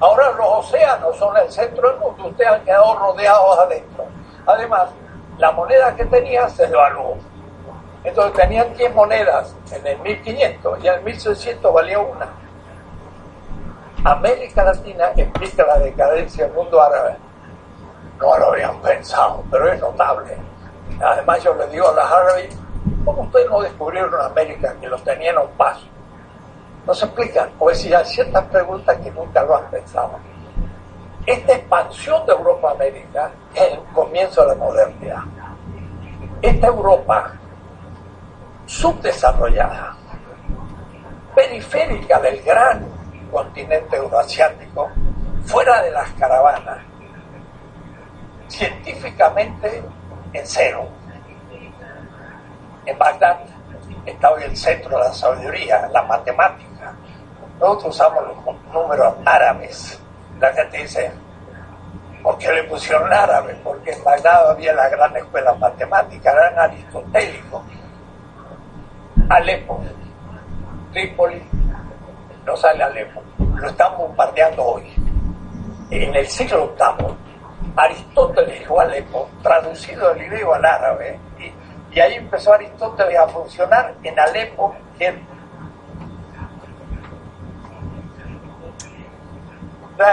[0.00, 2.26] Ahora los océanos son el centro del mundo.
[2.26, 4.04] Ustedes han quedado rodeados adentro.
[4.46, 4.90] Además,
[5.38, 7.16] la moneda que tenían se devaluó.
[8.06, 12.28] Entonces tenían 10 monedas en el 1500 y en el 1600 valía una.
[14.04, 17.16] América Latina explica la decadencia del mundo árabe.
[18.20, 20.36] No lo habían pensado, pero es notable.
[21.00, 22.56] Además yo le digo a las árabes,
[23.04, 25.84] ¿cómo ustedes no descubrieron América que los tenían a un paso?
[26.86, 30.12] No se explican, o es decir, hay ciertas preguntas que nunca lo han pensado.
[31.26, 35.22] Esta expansión de Europa a América es el comienzo de la modernidad.
[36.40, 37.32] Esta Europa
[38.66, 39.96] subdesarrollada,
[41.34, 42.84] periférica del gran
[43.30, 44.90] continente euroasiático,
[45.44, 46.78] fuera de las caravanas,
[48.48, 49.82] científicamente
[50.32, 50.88] en cero.
[52.84, 53.38] En Bagdad
[54.04, 56.94] está hoy el centro de la sabiduría, la matemática.
[57.58, 60.00] Nosotros usamos los números árabes.
[60.38, 61.10] La gente dice,
[62.22, 63.58] ¿por qué le pusieron árabe?
[63.64, 67.62] Porque en Bagdad había la gran escuela matemática, eran aristotélicos.
[69.28, 69.82] Alepo,
[70.92, 71.42] Trípoli,
[72.44, 74.84] no sale Alepo, lo están bombardeando hoy.
[75.90, 77.08] En el siglo VIII,
[77.74, 83.94] Aristóteles llegó a Alepo, traducido del griego al árabe, y, ahí empezó Aristóteles a funcionar
[84.04, 85.18] en Alepo, era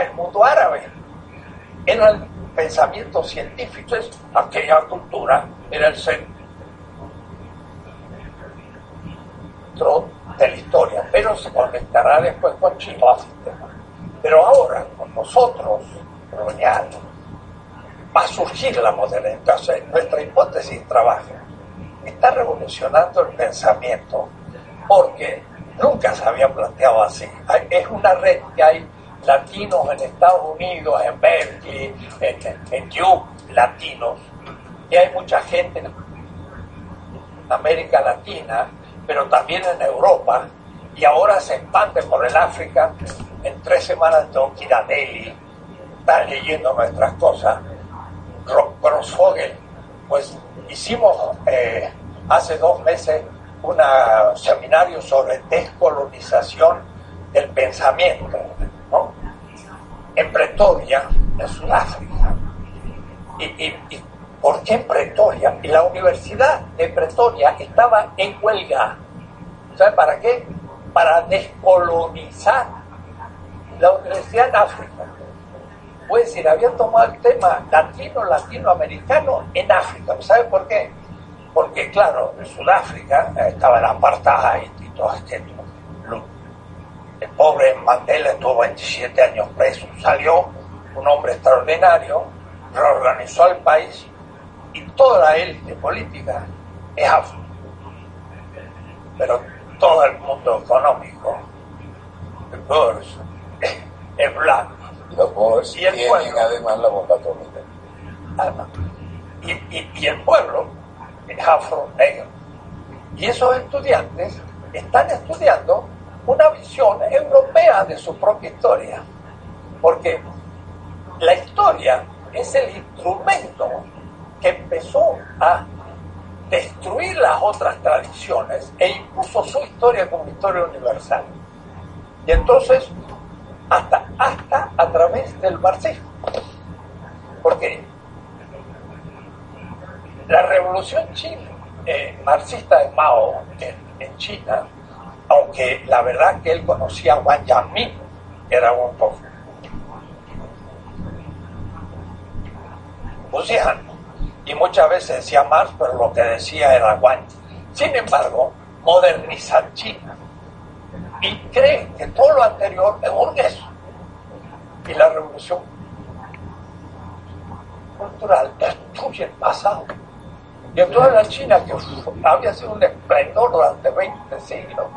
[0.02, 0.88] el mundo árabe.
[1.86, 2.24] Era el
[2.56, 6.33] pensamiento científico, es aquella cultura era el centro
[10.38, 13.00] de la historia, pero se conectará después con Chile.
[14.22, 15.82] Pero ahora, con nosotros,
[16.32, 16.90] colonial,
[18.16, 19.34] va a surgir la modernidad.
[19.34, 21.34] Entonces, nuestra hipótesis trabaja.
[22.06, 24.28] Está revolucionando el pensamiento
[24.88, 25.44] porque
[25.82, 27.26] nunca se había planteado así.
[27.70, 28.88] Es una red que hay
[29.26, 34.20] latinos en Estados Unidos, en Berkeley, en, en Duke, latinos,
[34.90, 35.94] y hay mucha gente en
[37.50, 38.70] América Latina,
[39.08, 40.48] pero también en Europa,
[40.96, 42.94] y ahora se expande por el África.
[43.44, 45.36] En tres semanas tengo que ir a Delhi,
[46.30, 47.60] leyendo nuestras cosas.
[48.46, 49.54] Ro- Grossfogel,
[50.10, 50.38] pues
[50.70, 51.16] hicimos
[51.48, 51.90] eh,
[52.30, 53.22] hace dos meses
[53.62, 53.78] un
[54.36, 56.80] seminario sobre descolonización
[57.32, 58.38] del pensamiento,
[58.92, 59.12] ¿no?
[60.16, 61.04] En Pretoria,
[61.40, 62.36] en Sudáfrica.
[63.40, 64.04] ¿Y, y, y
[64.44, 65.58] por qué en Pretoria?
[65.64, 68.98] Y la Universidad de Pretoria estaba en huelga.
[69.78, 70.46] ¿Sabe para qué?
[70.92, 72.68] Para descolonizar
[73.80, 75.06] la universidad en África.
[76.10, 80.16] Puede decir, habían tomado el tema latino, latinoamericano en África.
[80.20, 80.92] ¿Sabe por qué?
[81.54, 85.42] Porque, claro, en Sudáfrica eh, estaba el apartheid y todo este.
[87.22, 89.88] El pobre Mandela estuvo 27 años preso.
[90.02, 90.50] Salió
[90.94, 92.26] un hombre extraordinario,
[92.74, 94.10] reorganizó el país
[94.74, 96.46] y toda la élite política
[96.96, 97.40] es afro.
[99.18, 99.42] Pero
[99.80, 101.38] todo el mundo económico,
[102.52, 103.18] el Boers,
[104.18, 104.74] es blanco.
[105.12, 106.40] Y los Boers Y el tienen pueblo.
[106.40, 107.60] además la bomba atómica.
[108.38, 108.68] Alma.
[109.44, 110.66] Y, y- y el pueblo
[111.28, 112.26] es afro-negro.
[113.16, 114.42] Y esos estudiantes
[114.74, 115.88] están estudiando
[116.26, 119.04] una visión europea de su propia historia.
[119.82, 120.20] Porque
[121.20, 123.70] la historia es el instrumento
[124.44, 125.66] que empezó a
[126.50, 131.24] destruir las otras tradiciones e impuso su historia como historia universal.
[132.28, 132.90] Y entonces,
[133.70, 136.12] hasta, hasta a través del marxismo.
[137.42, 137.84] Porque
[140.28, 141.50] la revolución china,
[141.86, 144.68] eh, marxista de Mao en, China,
[145.30, 147.94] aunque la verdad que él conocía a Wang Yamin,
[148.50, 149.18] era un poco
[154.46, 157.26] y muchas veces decía Marx, pero lo que decía era Wang.
[157.74, 158.54] Sin embargo,
[158.84, 160.16] moderniza China
[161.22, 163.60] y cree que todo lo anterior es burgués.
[164.86, 165.60] Y la revolución
[167.98, 169.86] cultural destruye el pasado.
[170.76, 171.74] Y entonces la China, que
[172.24, 174.88] había sido un esplendor durante 20 siglos,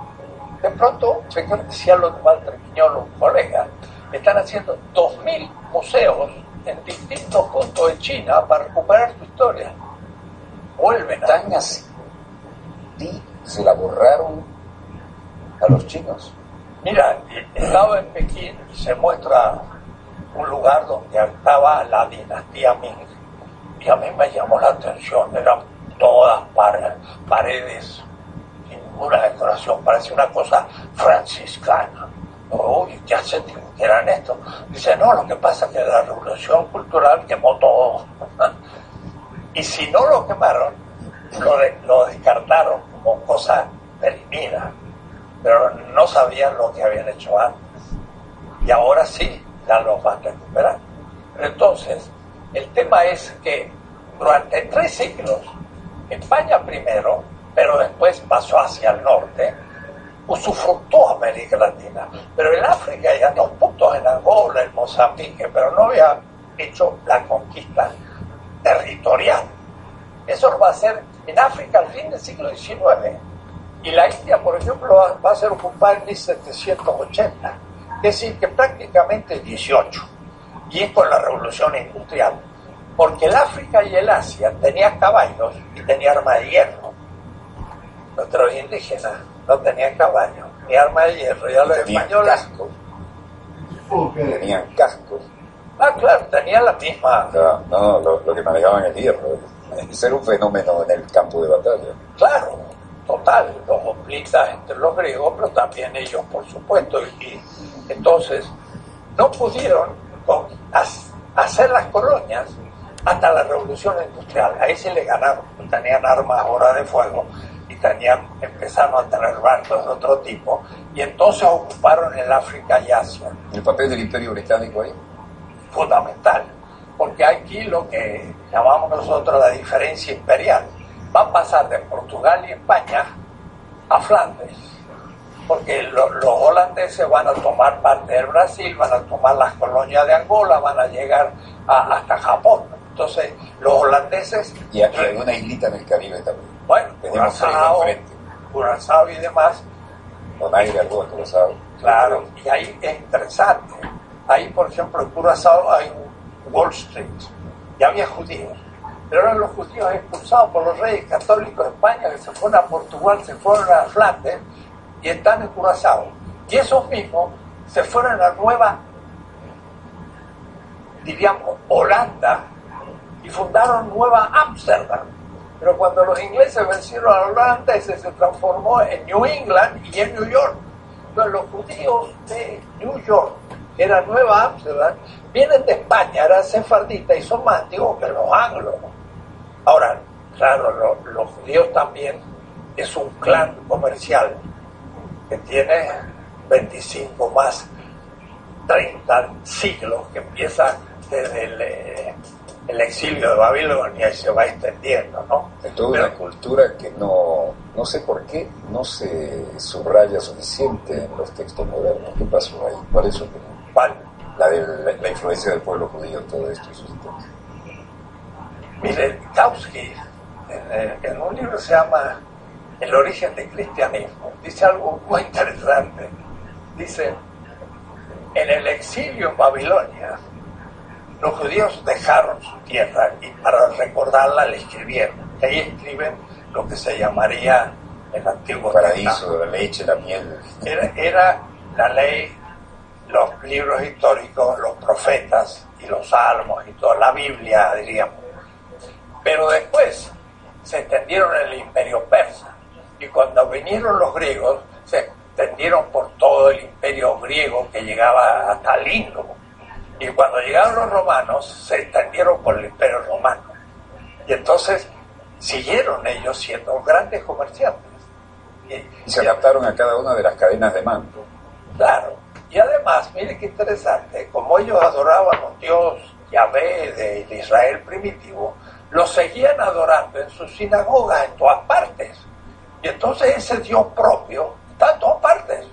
[0.60, 3.68] de pronto, se decía lo de Walter Quiñolo, un colega,
[4.10, 6.30] están haciendo 2.000 museos
[6.66, 9.72] en distintos puntos de China para recuperar su historia.
[10.76, 11.20] Vuelven.
[11.20, 11.84] Tan así.
[12.98, 14.44] Y se la borraron
[15.66, 16.32] a los chinos.
[16.82, 17.18] Mira,
[17.54, 19.60] estaba en Pekín y se muestra
[20.34, 23.06] un lugar donde estaba la dinastía Ming.
[23.80, 25.60] Y a mí me llamó la atención, eran
[25.98, 26.96] todas par-
[27.28, 28.02] paredes,
[28.68, 32.08] sin ninguna decoración, parecía una cosa franciscana.
[32.50, 33.42] Uy, ¿qué hacen
[33.78, 34.38] eran esto?
[34.68, 38.06] Dice, no, lo que pasa es que la revolución cultural quemó todo.
[39.54, 40.74] y si no lo quemaron,
[41.40, 43.66] lo, lo descartaron como cosa
[44.00, 44.72] perimida
[45.46, 47.60] pero no sabían lo que habían hecho antes.
[48.66, 50.78] Y ahora sí, ya lo van a recuperar.
[51.38, 52.10] Entonces,
[52.52, 53.70] el tema es que
[54.18, 55.40] durante tres siglos,
[56.10, 57.22] España primero,
[57.54, 59.54] pero después pasó hacia el norte,
[60.28, 62.08] usufructó América Latina.
[62.34, 66.18] Pero en África y a dos puntos en Angola, en Mozambique, pero no había
[66.58, 67.90] hecho la conquista
[68.62, 69.42] territorial.
[70.26, 73.16] Eso lo va a hacer en África al fin del siglo XIX.
[73.82, 77.58] Y la India, por ejemplo, va- a ser ocupada en 1780.
[77.96, 80.02] Es decir, que prácticamente 18.
[80.70, 82.34] Y es con la revolución industrial.
[82.96, 86.92] Porque el África y el Asia tenían caballos y tenían arma de hierro.
[88.16, 89.12] Nuestros indígenas
[89.46, 91.48] no tenían caballos ni arma de hierro.
[91.48, 92.30] Ya los Tenían españoles.
[92.34, 92.68] cascos.
[94.14, 95.20] Tenían cascos.
[95.78, 97.28] Ah, claro, tenían la misma.
[97.32, 99.38] No, no, lo, lo que manejaban el hierro.
[99.90, 101.92] Ese era un fenómeno en el campo de batalla.
[102.16, 102.58] Claro,
[103.06, 107.00] total, los hoplitas entre los griegos, pero también ellos, por supuesto.
[107.20, 107.42] Y, y
[107.88, 108.48] entonces,
[109.16, 109.90] no pudieron
[110.24, 112.46] con- as- hacer las colonias
[113.04, 114.54] hasta la revolución industrial.
[114.60, 117.24] Ahí se le ganaron, tenían armas ahora de fuego
[117.76, 120.62] y tenían, empezaron a tener barcos de otro tipo.
[120.94, 124.92] Y entonces ocuparon el África y Asia El papel del imperio británico ahí.
[125.70, 126.44] fundamental,
[126.96, 130.64] porque aquí lo que llamamos nosotros la diferencia imperial
[131.14, 133.04] va a pasar de Portugal y España
[133.90, 134.56] a Flandes,
[135.46, 140.06] porque lo- los holandeses van a tomar parte del Brasil, van a tomar las colonias
[140.06, 141.30] de Angola, van a llegar
[141.66, 142.62] a- hasta Japón.
[142.90, 146.55] Entonces, los holandeses, Y aquí hay una islita en el Caribe también.
[146.66, 147.84] Bueno, Tenemos Curazao.
[148.52, 149.62] Curazao y demás,
[150.38, 151.54] Donaire algo de Curazao.
[151.80, 153.74] Claro, y ahí es interesante.
[154.28, 155.92] Ahí, por ejemplo, en Curazao hay
[156.50, 157.06] Wall Street
[157.78, 158.56] y había judíos.
[159.08, 162.66] Pero eran los judíos expulsados por los reyes católicos de España que se fueron a
[162.66, 164.40] Portugal, se fueron a Flandes
[165.02, 166.08] y están en Curazao.
[166.48, 167.30] Y esos mismos
[167.68, 168.78] se fueron a la nueva,
[171.04, 172.44] diríamos, Holanda
[173.22, 175.15] y fundaron Nueva Ámsterdam.
[175.58, 180.14] Pero cuando los ingleses vencieron a los holandeses se transformó en New England y en
[180.14, 180.54] New York.
[181.08, 183.32] Entonces los judíos de New York,
[183.76, 184.94] que era Nueva Ámsterdam,
[185.32, 188.74] vienen de España, eran sefarditas y son más antiguos que los anglos.
[189.64, 189.98] Ahora,
[190.36, 192.20] claro, lo- los judíos también
[192.76, 194.36] es un clan comercial
[195.30, 195.88] que tiene
[196.50, 197.66] 25 más
[198.66, 200.76] 30 siglos, que empieza
[201.10, 202.14] desde el, eh,
[202.68, 205.50] el exilio de Babilonia y se va extendiendo, ¿no?
[205.62, 211.04] Es toda Pero- una cultura que no, no sé por qué no se subraya suficiente
[211.04, 212.10] en los textos modernos.
[212.18, 212.74] ¿Qué pasó ahí?
[212.92, 213.52] ¿Cuál es su opinión?
[213.72, 213.94] ¿Cuál?
[214.38, 216.68] La, de la, la influencia del pueblo judío en todo esto.
[218.82, 219.78] Mire, Kautsky,
[220.50, 222.20] en, eh, en un libro que se llama
[222.80, 226.08] El origen del cristianismo, dice algo muy interesante.
[226.76, 227.14] Dice,
[228.34, 230.18] en el exilio en Babilonia,
[231.26, 235.16] los judíos dejaron su tierra y para recordarla le escribieron.
[235.42, 236.14] Y ahí escriben
[236.52, 237.72] lo que se llamaría
[238.12, 240.38] el Antiguo Paraíso de la leche, la miel.
[240.64, 241.42] era, era
[241.76, 242.32] la ley,
[243.08, 248.14] los libros históricos, los profetas y los salmos y toda la Biblia, diríamos.
[249.24, 250.12] Pero después
[250.62, 252.54] se extendieron en el imperio persa
[253.00, 258.76] y cuando vinieron los griegos se extendieron por todo el imperio griego que llegaba hasta
[258.76, 259.35] el Indo.
[259.98, 263.42] Y cuando llegaron los romanos se extendieron por el imperio romano.
[264.26, 264.88] Y entonces
[265.38, 267.82] siguieron ellos siendo grandes comerciantes.
[268.68, 271.24] Y, se adaptaron a cada una de las cadenas de mando.
[271.76, 272.16] Claro.
[272.50, 278.54] Y además, mire qué interesante, como ellos adoraban a Dios Yahvé de, de Israel primitivo,
[278.90, 282.18] lo seguían adorando en sus sinagogas en todas partes.
[282.82, 285.66] Y entonces ese Dios propio está en todas partes.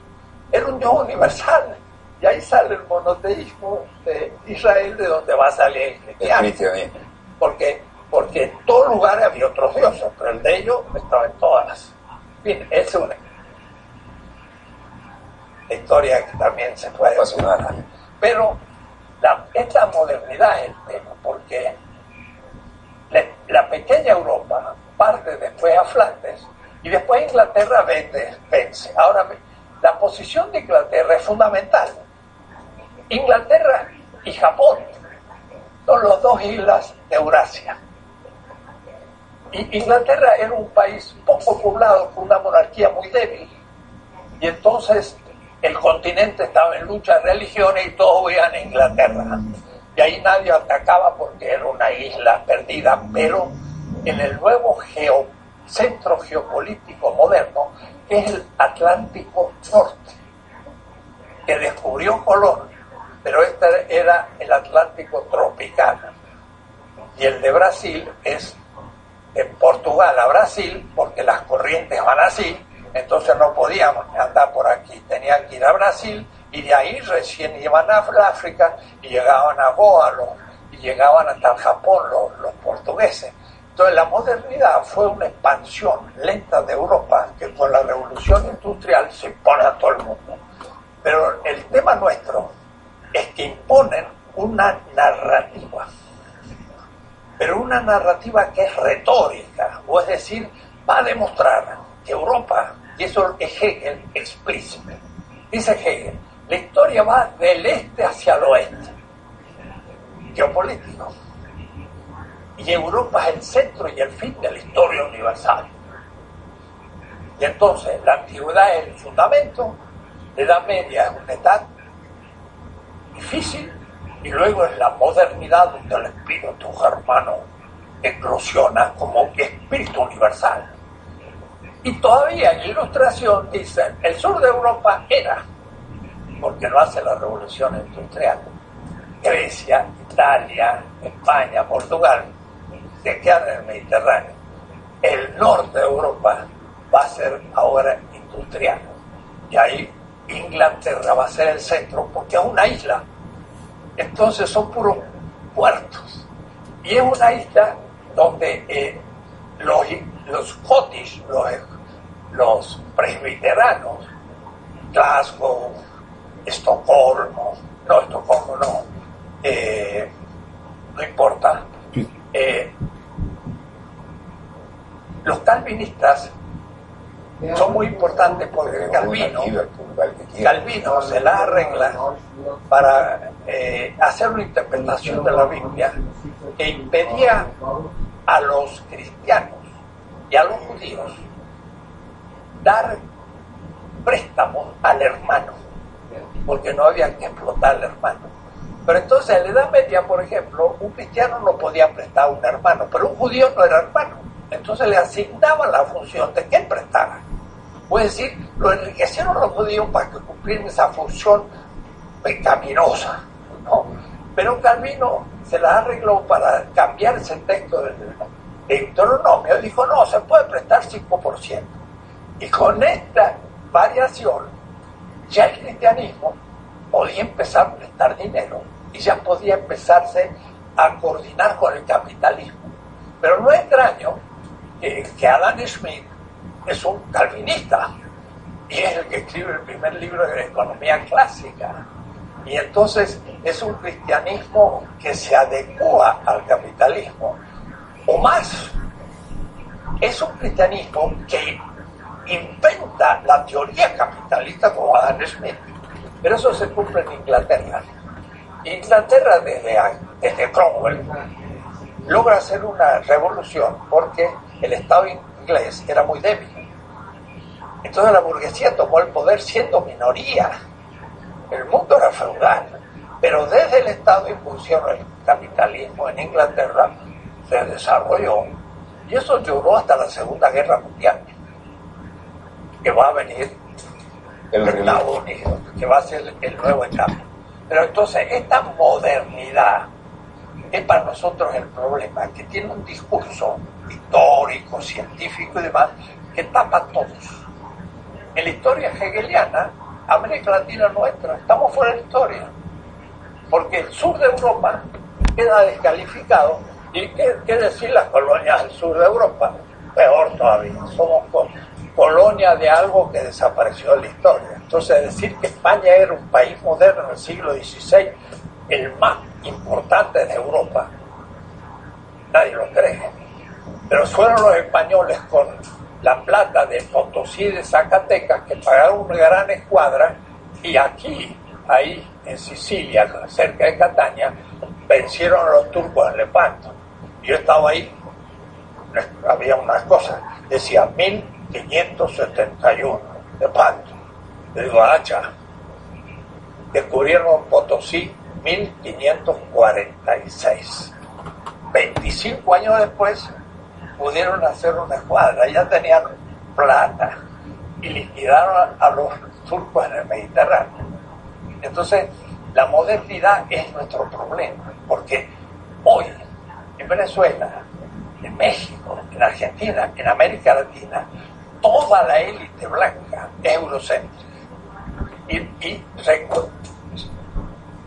[0.51, 1.77] Era un Dios universal.
[2.23, 6.99] Y ahí sale el monoteísmo de Israel, de donde va a salir el cristianismo.
[7.37, 11.93] Porque, porque en todos lugares había otros dioses, pero el de ellos estaba en todas.
[12.41, 13.13] Bien, es una
[15.69, 17.17] historia que también se puede
[18.21, 18.57] pero
[19.21, 21.75] la, esta modernidad es el tema, porque
[23.09, 26.47] la, la pequeña Europa parte después a Flandes
[26.83, 28.93] y después Inglaterra vende, vence.
[28.95, 29.27] Ahora,
[29.81, 31.89] la posición de Inglaterra es fundamental.
[33.15, 33.89] Inglaterra
[34.23, 34.79] y Japón
[35.85, 37.77] son las dos islas de Eurasia.
[39.51, 43.47] Y Inglaterra era un país poco poblado, con una monarquía muy débil.
[44.39, 45.15] Y entonces
[45.61, 49.39] el continente estaba en lucha de religiones y todos iban a Inglaterra.
[49.95, 52.99] Y ahí nadie atacaba porque era una isla perdida.
[53.13, 53.51] Pero
[54.05, 55.27] en el nuevo geo-
[55.67, 57.71] centro geopolítico moderno,
[58.09, 60.11] que es el Atlántico Norte,
[61.45, 62.69] que descubrió Colón,
[63.23, 65.97] pero este era el Atlántico tropical.
[67.17, 68.55] Y el de Brasil es
[69.33, 74.99] de Portugal a Brasil, porque las corrientes van así, entonces no podíamos andar por aquí,
[75.07, 79.69] tenían que ir a Brasil y de ahí recién iban a África y llegaban a
[79.69, 80.29] Goa los-
[80.71, 83.33] y llegaban hasta el Japón los, los portugueses.
[83.69, 89.27] Entonces la modernidad fue una expansión lenta de Europa que con la revolución industrial se
[89.27, 90.37] impone a todo el mundo.
[91.01, 92.51] Pero el tema nuestro
[93.13, 95.87] es que imponen una narrativa.
[97.37, 100.49] Pero una narrativa que es retórica, o es decir,
[100.89, 104.91] va a demostrar que Europa, y eso es Hegel explícito,
[105.51, 106.17] dice Hegel,
[106.49, 108.91] la historia va del este hacia el oeste,
[110.35, 111.13] geopolítico,
[112.57, 115.67] y Europa es el centro y el fin de la historia universal.
[117.39, 119.75] Y entonces la antigüedad es el fundamento,
[120.35, 121.67] la Edad Media es una edad
[123.15, 123.71] difícil
[124.23, 127.35] y luego es la modernidad donde el espíritu germano
[128.01, 130.69] eclosiona como espíritu universal.
[131.83, 135.43] Y todavía en ilustración dicen, el sur de Europa era,
[136.39, 138.39] porque no hace la revolución industrial,
[139.21, 142.23] Grecia, Italia, España, Portugal,
[143.03, 144.31] se quedan en el Mediterráneo.
[145.01, 146.45] El norte de Europa
[146.93, 148.79] va a ser ahora industrial.
[149.49, 149.91] Y ahí
[150.27, 153.03] Inglaterra va a ser el centro, porque es una isla
[153.97, 154.97] entonces son puros
[155.53, 156.25] puertos.
[156.83, 157.75] Y es una isla
[158.15, 158.99] donde eh,
[159.59, 159.85] los,
[160.27, 161.45] los Scottish, los,
[162.31, 164.05] los presbiteranos,
[164.91, 165.71] Glasgow,
[166.45, 167.53] Estocolmo,
[167.87, 168.81] no, Estocolmo no,
[169.43, 170.09] eh,
[170.95, 171.63] no importa.
[172.33, 172.71] Eh,
[175.23, 176.31] los calvinistas
[177.55, 179.41] son muy importantes porque Calvino,
[180.41, 181.93] Calvino se la arregla
[182.69, 185.93] para eh, hacer una interpretación de la Biblia
[186.57, 187.45] que impedía
[188.25, 189.57] a los cristianos
[190.29, 191.13] y a los judíos
[192.63, 192.97] dar
[194.05, 195.53] préstamos al hermano,
[196.45, 198.19] porque no había que explotar al hermano.
[198.85, 202.43] Pero entonces en la Edad Media, por ejemplo, un cristiano no podía prestar a un
[202.43, 204.17] hermano, pero un judío no era hermano.
[204.51, 207.21] Entonces le asignaban la función de que él prestara.
[207.89, 211.43] Puede decir, lo enriquecieron los judíos para que cumplieran esa función
[212.23, 213.21] pecaminosa.
[213.63, 213.85] ¿no?
[214.35, 217.95] Pero Calvino se la arregló para cambiar ese texto del
[218.67, 219.61] Deuteronomio.
[219.61, 221.61] Dijo, no, se puede prestar 5%.
[222.39, 223.37] Y con esta
[223.71, 224.45] variación,
[225.29, 226.33] ya el cristianismo
[226.89, 228.61] podía empezar a prestar dinero
[228.91, 230.31] y ya podía empezarse
[230.75, 232.59] a coordinar con el capitalismo.
[233.21, 234.15] Pero no es extraño
[234.81, 236.03] que, que Adam Smith
[236.65, 237.89] es un calvinista
[238.69, 241.85] y es el que escribe el primer libro de economía clásica.
[242.45, 247.37] Y entonces es un cristianismo que se adecua al capitalismo.
[248.05, 248.71] O más,
[250.01, 251.59] es un cristianismo que
[252.27, 255.55] inventa la teoría capitalista como Adam Smith.
[256.21, 257.81] Pero eso se cumple en Inglaterra.
[258.65, 259.77] Inglaterra desde,
[260.21, 261.01] desde Cromwell
[262.07, 264.29] logra hacer una revolución porque
[264.61, 265.05] el Estado
[265.41, 266.52] inglés era muy débil.
[267.83, 270.51] Entonces la burguesía tomó el poder siendo minoría.
[271.51, 272.79] El mundo era feudal.
[273.21, 276.91] Pero desde el Estado impulsó el capitalismo en Inglaterra,
[277.47, 278.45] se desarrolló.
[279.07, 281.21] Y eso lloró hasta la Segunda Guerra Mundial.
[282.83, 283.55] Que va a venir
[284.51, 287.13] el Estados Unidos, que va a ser el nuevo Estado.
[287.69, 289.87] Pero entonces esta modernidad
[290.71, 293.57] es para nosotros el problema, que tiene un discurso
[293.89, 295.89] histórico, científico y demás,
[296.35, 297.42] que tapa a todos.
[298.35, 299.71] En la historia hegeliana,
[300.07, 302.47] América Latina nuestra, estamos fuera de la historia.
[303.49, 304.81] Porque el sur de Europa
[305.35, 306.59] queda descalificado.
[306.93, 309.53] ¿Y qué, qué decir las colonias del sur de Europa?
[309.95, 311.23] Peor todavía, somos
[311.95, 314.49] colonia de algo que desapareció de la historia.
[314.55, 318.09] Entonces, decir que España era un país moderno en el siglo XVI,
[318.69, 320.89] el más importante de Europa,
[322.31, 323.01] nadie lo cree.
[323.89, 325.47] Pero fueron los españoles con
[326.03, 330.15] la plata de Potosí de Zacatecas que pagaron una gran escuadra
[330.61, 331.35] y aquí,
[331.67, 334.31] ahí en Sicilia, cerca de Catania,
[334.87, 336.71] vencieron a los turcos en Lepanto.
[337.23, 337.89] Yo estaba ahí,
[339.27, 343.01] había unas cosas, decía 1571,
[343.39, 343.91] Lepanto.
[344.55, 345.31] Le digo, hacha,
[346.73, 350.93] descubrieron Potosí 1546.
[351.71, 353.29] 25 años después
[354.03, 356.03] pudieron hacer una escuadra, ya tenían
[356.57, 357.17] plata
[357.81, 359.13] y liquidaron a, los
[359.47, 360.85] turcos en el Mediterráneo.
[361.61, 362.09] Entonces,
[362.53, 365.29] la modernidad es nuestro problema, porque
[365.85, 366.05] hoy
[366.77, 367.49] en Venezuela,
[368.21, 371.05] en México, en Argentina, en América Latina,
[371.61, 374.33] toda la élite blanca es eurocéntrica.
[375.29, 375.85] Y, y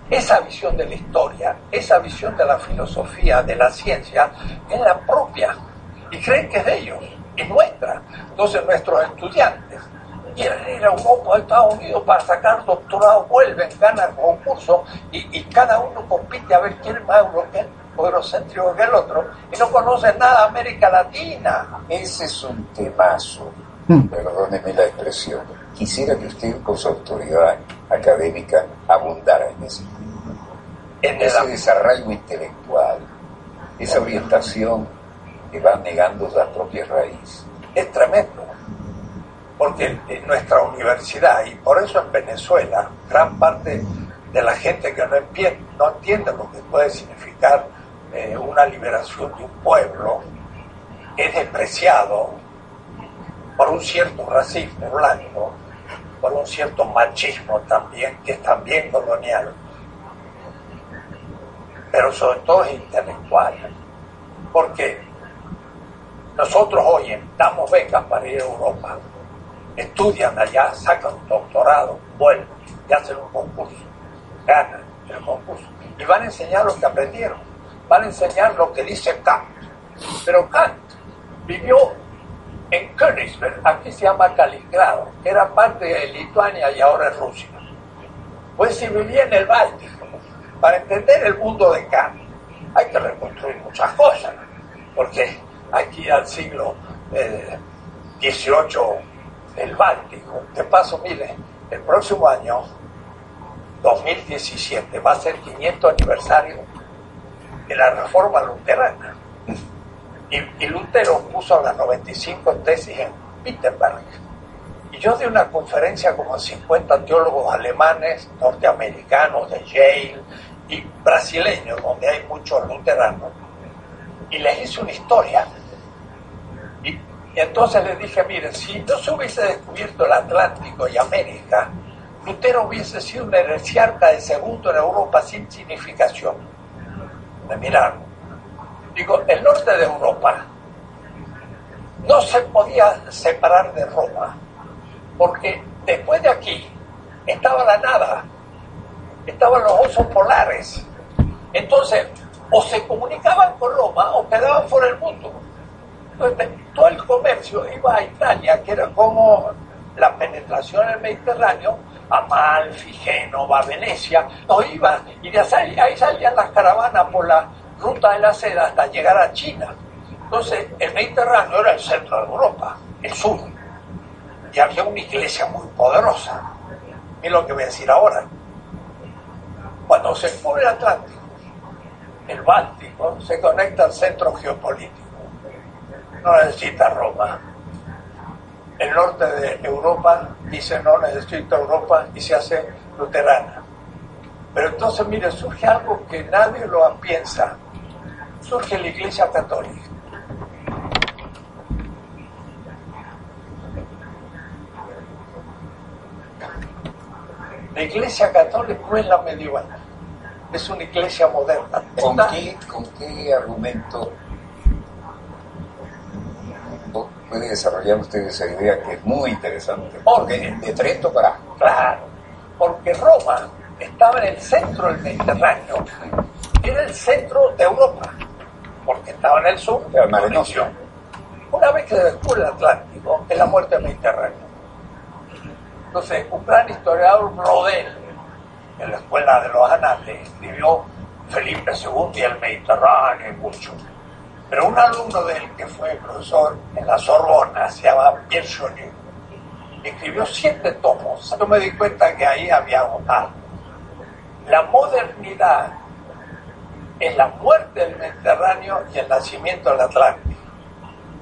[0.09, 4.31] esa visión de la historia, esa visión de la filosofía, de la ciencia,
[4.71, 5.55] es la propia
[6.11, 6.99] y creen que es de ellos,
[7.37, 8.03] es nuestra.
[8.31, 9.81] Entonces nuestros estudiantes
[10.35, 14.81] quieren ir a Europa, a Estados Unidos para sacar doctorado, vuelven, ganan concursos
[15.11, 17.25] y, y cada uno compite a ver quién es más
[17.97, 21.81] eurocéntrico que el otro y no conocen nada de América Latina.
[21.89, 23.51] Ese es un temazo,
[23.89, 25.41] perdóneme la expresión.
[25.75, 27.57] Quisiera que usted con su autoridad
[27.91, 29.83] académica abundara en ese,
[31.03, 32.99] en ese desarraigo intelectual,
[33.79, 34.96] esa orientación
[35.57, 37.47] que van negando la propia raíz.
[37.75, 38.45] Es tremendo,
[39.57, 43.83] porque en nuestra universidad, y por eso en Venezuela, gran parte
[44.33, 47.67] de la gente que no entiende, no entiende lo que puede significar
[48.13, 50.21] eh, una liberación de un pueblo,
[51.17, 52.31] es despreciado
[53.57, 55.53] por un cierto racismo blanco,
[56.21, 59.55] por un cierto machismo también, que es también colonial,
[61.91, 63.55] pero sobre todo es intelectual,
[64.53, 65.06] porque
[66.37, 68.99] nosotros hoy damos becas para ir a Europa,
[69.75, 72.47] estudian allá, sacan un doctorado, vuelven
[72.89, 73.85] y hacen un concurso,
[74.47, 75.65] ganan el concurso.
[75.99, 77.39] Y van a enseñar lo que aprendieron,
[77.89, 79.49] van a enseñar lo que dice Kant.
[80.27, 80.77] Pero Kant
[81.47, 81.95] vivió
[82.71, 87.49] en Königsberg, aquí se llama Kaliningrado, que era parte de Lituania y ahora es Rusia.
[88.59, 90.07] Pues si vivía en el Báltico,
[90.61, 92.21] para entender el mundo de Kant,
[92.75, 94.35] hay que reconstruir muchas cosas,
[94.95, 96.75] porque aquí al siglo
[97.11, 97.61] XVIII
[98.23, 99.01] eh,
[99.57, 101.35] el Báltico, de paso, mire,
[101.71, 102.63] el próximo año,
[103.83, 106.57] 2017, va a ser 500 aniversario
[107.67, 109.15] de la reforma luterana.
[110.31, 113.13] Y, y Lutero puso las 95 tesis en
[113.45, 114.03] Wittenberg.
[114.93, 120.21] Y yo di una conferencia como 50 teólogos alemanes, norteamericanos, de Yale
[120.69, 123.31] y brasileños, donde hay muchos luteranos,
[124.31, 125.47] y les hice una historia.
[126.83, 126.99] Y,
[127.35, 131.71] entonces les dije, miren, si no se hubiese descubierto el Atlántico y América,
[132.25, 136.35] Lutero hubiese sido un heresiarca de segundo en Europa sin significación.
[137.49, 138.01] Me miraron.
[138.95, 140.45] Digo, el norte de Europa
[142.07, 144.37] no se podía separar de Roma,
[145.19, 146.67] porque después de aquí
[147.27, 148.25] estaba la nada,
[149.27, 150.85] estaban los osos polares.
[151.53, 152.07] Entonces,
[152.51, 155.33] o se comunicaban con Roma o quedaban fuera del mundo.
[156.13, 159.51] Entonces, todo el comercio iba a Italia, que era como
[159.97, 161.79] la penetración en el Mediterráneo,
[162.09, 168.13] a Malfi, Génova, Venecia, no iba, y de ahí salían las caravanas por la ruta
[168.13, 169.75] de la seda hasta llegar a China.
[170.25, 173.39] Entonces, el Mediterráneo era el centro de Europa, el sur,
[174.53, 176.41] y había una iglesia muy poderosa.
[177.21, 178.25] Es lo que voy a decir ahora.
[179.87, 181.16] Cuando se pone el Atlántico,
[182.29, 185.07] el Báltico se conecta al centro geopolítico.
[186.23, 187.41] No necesita Roma.
[188.79, 192.69] El norte de Europa dice no necesita Europa y se hace
[192.99, 193.63] luterana.
[194.55, 197.57] Pero entonces, mire, surge algo que nadie lo piensa.
[198.41, 199.83] Surge la Iglesia Católica.
[207.75, 209.67] La Iglesia Católica no es la medieval,
[210.57, 211.83] es una iglesia moderna.
[212.01, 214.13] ¿Con qué, ¿Con qué argumento
[217.29, 219.99] puede desarrollar usted esa idea que es muy interesante?
[220.05, 222.01] Porque de Trento para Claro,
[222.59, 223.49] porque Roma
[223.79, 225.85] estaba en el centro del Mediterráneo,
[226.63, 228.13] era el centro de Europa,
[228.85, 230.21] porque estaba en el sur Nostrum.
[230.21, 230.87] conexión.
[231.53, 234.47] Una vez que se descubre el Atlántico, es la muerte del Mediterráneo.
[235.87, 238.06] Entonces, un gran historiador, Brodel,
[238.79, 240.85] en la escuela de los anales, escribió
[241.29, 243.73] Felipe II y el Mediterráneo y mucho.
[244.49, 248.93] Pero un alumno de él, que fue profesor en la Sorbona, se llama Pierre Chonier,
[249.83, 251.37] escribió siete tomos.
[251.39, 253.03] Yo me di cuenta que ahí había algo.
[254.47, 255.73] La modernidad
[257.01, 260.41] es la muerte del Mediterráneo y el nacimiento del Atlántico.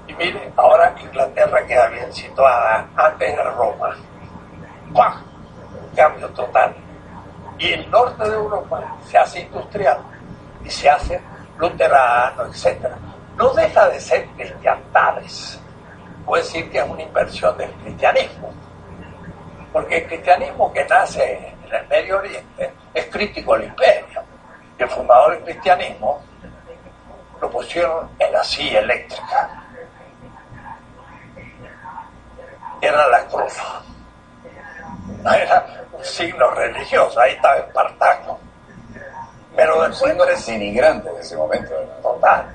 [0.06, 3.96] Y mire, ahora Inglaterra queda bien situada, antes era Roma.
[4.94, 5.22] ¡Pah!
[5.82, 6.74] Un cambio total.
[7.58, 9.98] Y el norte de Europa se hace industrial
[10.64, 11.20] y se hace
[11.58, 12.86] luterano, etc.
[13.36, 15.60] No deja de ser cristiandades.
[16.24, 18.52] Puede decir que es una inversión del cristianismo.
[19.72, 24.22] Porque el cristianismo que nace en el Medio Oriente es crítico al imperio.
[24.78, 26.20] Y el fundador del cristianismo
[27.40, 29.64] lo pusieron en la silla eléctrica.
[32.80, 33.54] Era la cruz.
[35.24, 38.38] No era un signo religioso, ahí estaba Espartaco.
[39.56, 41.74] Pero un después signo de denigrante en ese momento.
[42.02, 42.54] total.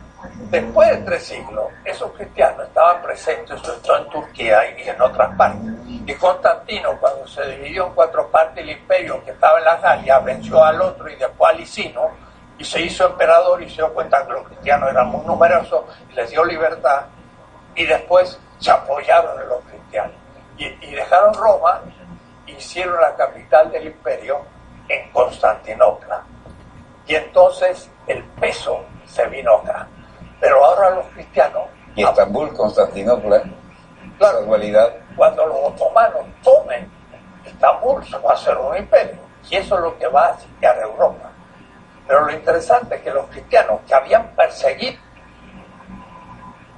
[0.52, 5.36] Después de tres siglos, esos cristianos estaban presentes sobre todo en Turquía y en otras
[5.36, 5.72] partes.
[5.88, 10.20] Y Constantino, cuando se dividió en cuatro partes el imperio que estaba en la Galia,
[10.20, 12.12] venció al otro y después a Licino
[12.60, 16.14] y se hizo emperador y se dio cuenta que los cristianos eran muy numerosos y
[16.14, 17.06] les dio libertad
[17.74, 20.16] y después se apoyaron en los cristianos.
[20.58, 21.82] Y, y dejaron Roma
[22.52, 24.42] hicieron la capital del imperio
[24.88, 26.24] en Constantinopla.
[27.06, 29.88] Y entonces el peso se vino acá.
[30.40, 31.64] Pero ahora los cristianos,
[31.96, 33.44] Y Estambul, Constantinopla,
[34.18, 34.46] Claro.
[35.16, 36.92] cuando los otomanos tomen
[37.46, 39.18] Estambul, se va a hacer un imperio.
[39.50, 41.32] Y eso es lo que va a sitiar Europa.
[42.08, 45.00] Pero lo interesante es que los cristianos que habían perseguido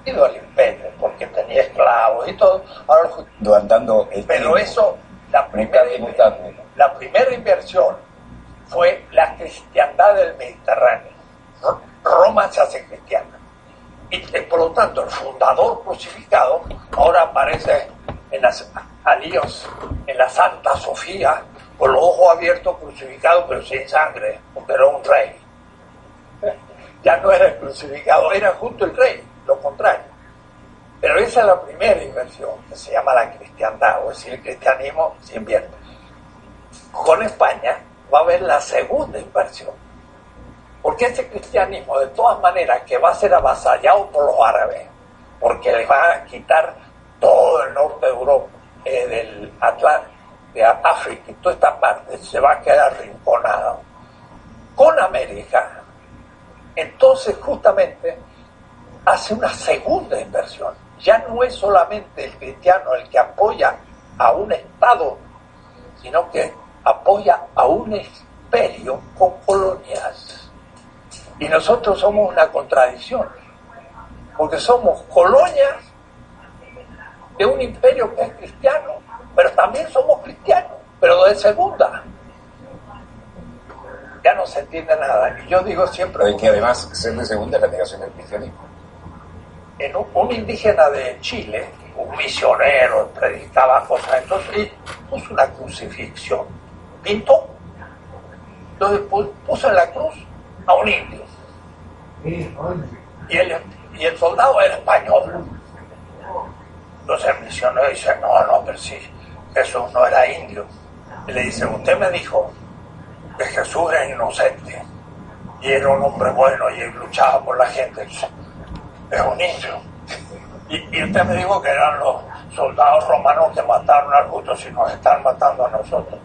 [0.05, 4.97] al imperio, porque tenía esclavos y todo, ahora los Pero eso,
[5.31, 5.83] la primera,
[6.75, 7.95] la primera inversión
[8.67, 11.11] fue la cristiandad del Mediterráneo.
[12.03, 13.37] Roma se hace cristiana.
[14.09, 17.87] Y eh, por lo tanto, el fundador crucificado ahora aparece
[18.31, 18.69] en las
[19.03, 19.67] alíos,
[20.07, 21.43] en la Santa Sofía,
[21.77, 25.35] con los ojos abiertos, crucificado, pero sin sangre, porque era un rey.
[27.03, 30.10] Ya no era el crucificado, era justo el rey, lo contrario.
[31.01, 35.15] Pero esa es la primera inversión, que se llama la cristiandad, o decir, el cristianismo
[35.21, 35.75] se invierte.
[36.91, 37.79] Con España
[38.13, 39.71] va a haber la segunda inversión.
[40.83, 44.87] Porque ese cristianismo, de todas maneras, que va a ser avasallado por los árabes,
[45.39, 46.75] porque les va a quitar
[47.19, 48.49] todo el norte de Europa,
[48.85, 50.11] eh, del Atlántico,
[50.53, 53.79] de África y toda esta parte, se va a quedar rinconado.
[54.75, 55.81] Con América,
[56.75, 58.17] entonces justamente
[59.05, 60.73] hace una segunda inversión.
[61.01, 63.75] Ya no es solamente el cristiano el que apoya
[64.17, 65.17] a un Estado,
[66.01, 70.49] sino que apoya a un imperio con colonias.
[71.39, 73.27] Y nosotros somos una contradicción,
[74.37, 75.77] porque somos colonias
[77.37, 78.93] de un imperio que es cristiano,
[79.35, 82.03] pero también somos cristianos, pero de segunda.
[84.23, 85.35] Ya no se entiende nada.
[85.39, 86.23] Y yo digo siempre...
[86.25, 88.70] Pero que además ser de segunda es la negación del cristianismo.
[90.13, 94.69] Un, indígena de Chile, un misionero, predicaba cosas, entonces
[95.09, 96.45] puso una crucifixión,
[97.03, 97.47] pintó,
[98.73, 100.13] entonces pu- puso en la cruz
[100.67, 101.21] a un indio.
[103.29, 103.55] Y el,
[103.97, 105.45] y el soldado era español.
[107.01, 108.97] Entonces el misionero dice, no, no, pero sí,
[109.53, 110.65] Jesús no era indio.
[111.27, 112.51] Y le dice, usted me dijo
[113.37, 114.81] que Jesús era inocente
[115.61, 118.07] y era un hombre bueno y luchaba por la gente.
[119.11, 119.81] Es un indio.
[120.69, 122.15] Y, y usted me dijo que eran los
[122.55, 126.19] soldados romanos que mataron al justo si nos están matando a nosotros.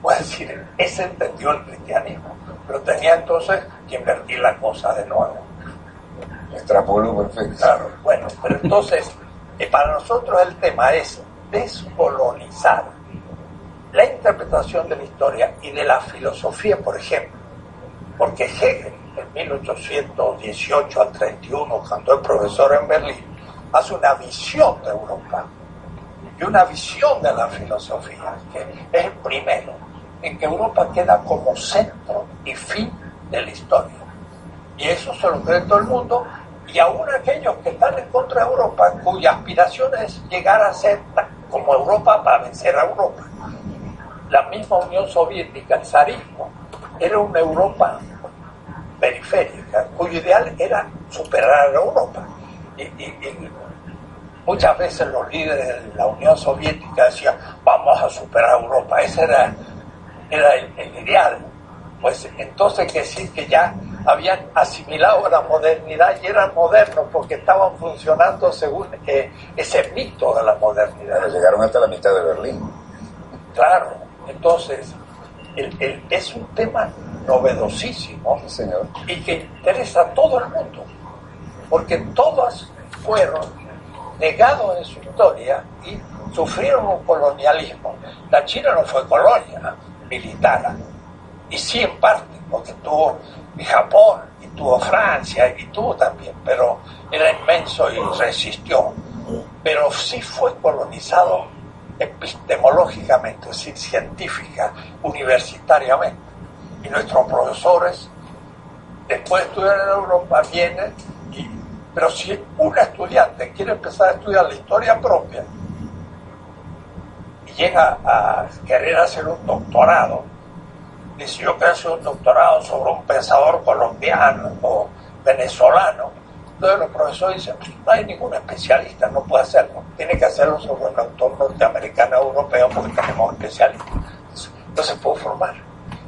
[0.00, 2.36] Pues decir, ese entendió el cristianismo,
[2.66, 5.36] pero tenía entonces que invertir la cosa de nuevo.
[6.52, 7.56] Extrapoló perfecto.
[7.56, 9.10] Claro, bueno, pero entonces,
[9.58, 11.22] eh, para nosotros el tema es
[11.52, 12.84] descolonizar
[13.92, 17.38] la interpretación de la historia y de la filosofía, por ejemplo.
[18.18, 23.24] Porque Hegel, en 1818 al 31, cuando es profesor en Berlín,
[23.72, 25.44] hace una visión de Europa
[26.38, 28.60] y una visión de la filosofía, que
[28.92, 29.72] es el primero,
[30.22, 32.90] en que Europa queda como centro y fin
[33.30, 33.96] de la historia.
[34.78, 36.26] Y eso se lo cree todo el mundo,
[36.66, 41.00] y aún aquellos que están en contra de Europa, cuya aspiración es llegar a ser
[41.50, 43.22] como Europa para vencer a Europa.
[44.30, 46.50] La misma Unión Soviética, el zarismo,
[46.98, 48.00] era una Europa
[49.02, 52.24] periférica, cuyo ideal era superar a Europa.
[52.76, 53.50] Y, y- y
[54.46, 59.22] muchas veces los líderes de la Unión Soviética decían, vamos a superar a Europa, ese
[59.24, 59.52] era,
[60.30, 61.38] era el, el ideal.
[62.00, 63.74] Pues entonces que decir que ya
[64.06, 70.42] habían asimilado la modernidad y eran modernos porque estaban funcionando según eh, ese mito de
[70.44, 71.18] la modernidad.
[71.18, 72.60] Claro, llegaron hasta la mitad de Berlín.
[73.54, 73.92] Claro,
[74.28, 74.92] entonces
[75.56, 76.88] el- el- es un tema
[77.26, 78.86] novedosísimo Sí, señor.
[79.06, 80.84] y que interesa a todo el mundo,
[81.68, 82.68] porque todas
[83.04, 83.40] fueron
[84.18, 85.98] negados en su historia y
[86.34, 87.94] sufrieron un colonialismo.
[88.30, 89.74] La China no fue colonia
[90.08, 90.74] militar,
[91.50, 93.18] y sí en parte, porque tuvo
[93.56, 96.78] y Japón, y tuvo Francia, y tuvo también, pero
[97.10, 98.92] era inmenso y resistió.
[99.62, 101.46] Pero sí fue colonizado
[101.98, 106.31] epistemológicamente, es decir, científica, universitariamente.
[106.82, 108.08] Y nuestros profesores,
[109.08, 110.94] después de estudiar en Europa, vienen
[111.32, 111.48] y...
[111.94, 115.44] Pero si un estudiante quiere empezar a estudiar la historia propia
[117.46, 120.24] y llega a querer hacer un doctorado,
[121.18, 124.88] dice yo quiero hacer un doctorado sobre un pensador colombiano o
[125.22, 126.10] venezolano,
[126.54, 130.58] entonces los profesores dicen, "Pues, no hay ningún especialista, no puede hacerlo, tiene que hacerlo
[130.60, 134.50] sobre un autor norteamericano o europeo porque tenemos especialistas.
[134.76, 135.54] No se puede formar.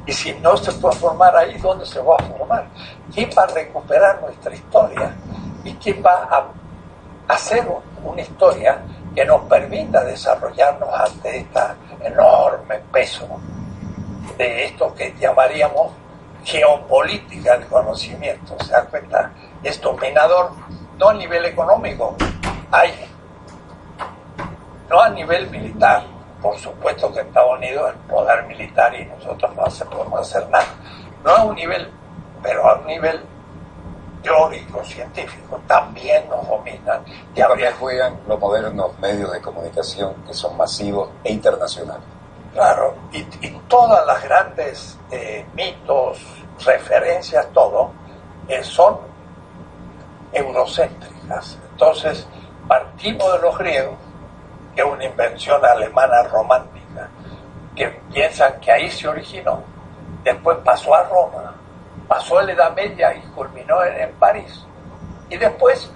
[0.05, 2.67] Y si no se puede formar ahí, ¿dónde se va a formar?
[3.13, 5.15] ¿Quién va a recuperar nuestra historia?
[5.63, 7.67] ¿Y quién va a hacer
[8.03, 8.81] una historia
[9.15, 11.59] que nos permita desarrollarnos ante este
[12.03, 13.27] enorme peso
[14.37, 15.91] de esto que llamaríamos
[16.43, 18.55] geopolítica del conocimiento?
[18.63, 19.31] ¿Se da cuenta?
[19.63, 20.51] Es dominador
[20.99, 22.15] no a nivel económico,
[22.71, 22.93] hay,
[24.89, 26.14] no a nivel militar.
[26.45, 30.47] Por supuesto que Estados Unidos es el poder militar y nosotros no hace- podemos hacer
[30.51, 30.65] nada.
[31.23, 31.89] No a un nivel,
[32.43, 33.19] pero a un nivel
[34.21, 37.01] teórico, científico, también nos dominan.
[37.07, 42.03] Y ¿Qué habría papel juegan los modernos medios de comunicación que son masivos e internacionales?
[42.53, 46.19] Claro, y, y todas las grandes eh, mitos,
[46.63, 47.89] referencias, todo,
[48.47, 48.99] eh, son
[50.31, 51.57] eurocéntricas.
[51.71, 52.27] Entonces,
[52.67, 53.95] partimos de los griegos,
[54.75, 57.09] es una invención alemana romántica,
[57.75, 59.63] que piensan que ahí se originó,
[60.23, 61.53] después pasó a Roma,
[62.07, 64.65] pasó a la Edad Media y culminó en, París.
[65.29, 65.91] Y después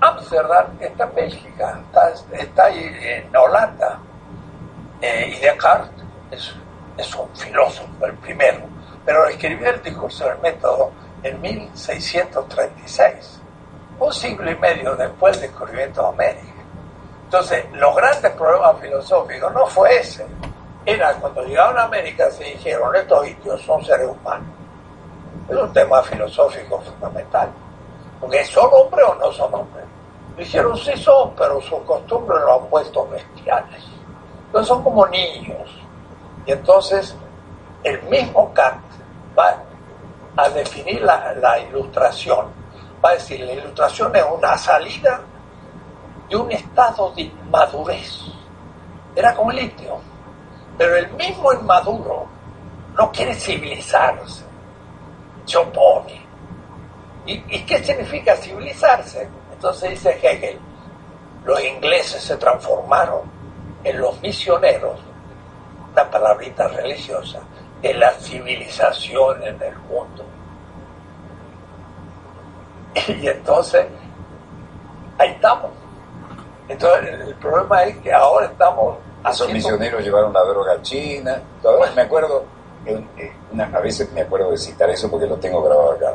[0.00, 3.98] Ámsterdam está en Bélgica, está, está ahí en Holanda.
[5.00, 6.54] Eh, y Descartes es,
[6.98, 8.60] es un filósofo, el primero,
[9.04, 10.90] pero escribió el discurso del método
[11.22, 13.40] en 1636,
[13.98, 16.49] un siglo y medio después del descubrimiento de América.
[17.30, 20.26] Entonces, los grandes problemas filosóficos no fue ese,
[20.84, 24.48] era cuando llegaron a América se dijeron, estos indios son seres humanos.
[25.48, 27.48] Es un tema filosófico fundamental,
[28.20, 29.84] porque son hombres o no son hombres.
[30.36, 33.84] Dijeron, sí son, pero sus costumbres lo han vuelto bestiales.
[34.46, 35.70] Entonces son como niños.
[36.44, 37.14] Y entonces
[37.84, 38.82] el mismo Kant
[39.38, 39.56] va
[40.36, 42.46] a definir la, la ilustración.
[43.04, 45.20] Va a decir, la ilustración es una salida
[46.30, 48.20] de un estado de inmadurez.
[49.16, 49.98] Era como el litio.
[50.78, 52.26] Pero el mismo inmaduro
[52.96, 54.44] no quiere civilizarse.
[55.44, 56.24] Se opone.
[57.26, 59.28] ¿Y, ¿Y qué significa civilizarse?
[59.52, 60.58] Entonces dice Hegel,
[61.44, 63.22] los ingleses se transformaron
[63.82, 65.00] en los misioneros,
[65.92, 67.40] una palabrita religiosa,
[67.82, 70.24] de la civilización en el mundo.
[73.08, 73.86] Y entonces,
[75.18, 75.79] ahí estamos.
[76.72, 81.42] Entonces, el problema es que ahora estamos Esos haciendo- misioneros llevaron la droga a China.
[81.62, 82.44] Todavía me acuerdo,
[82.86, 86.14] eh, eh, una- a veces me acuerdo de citar eso porque lo tengo grabado acá.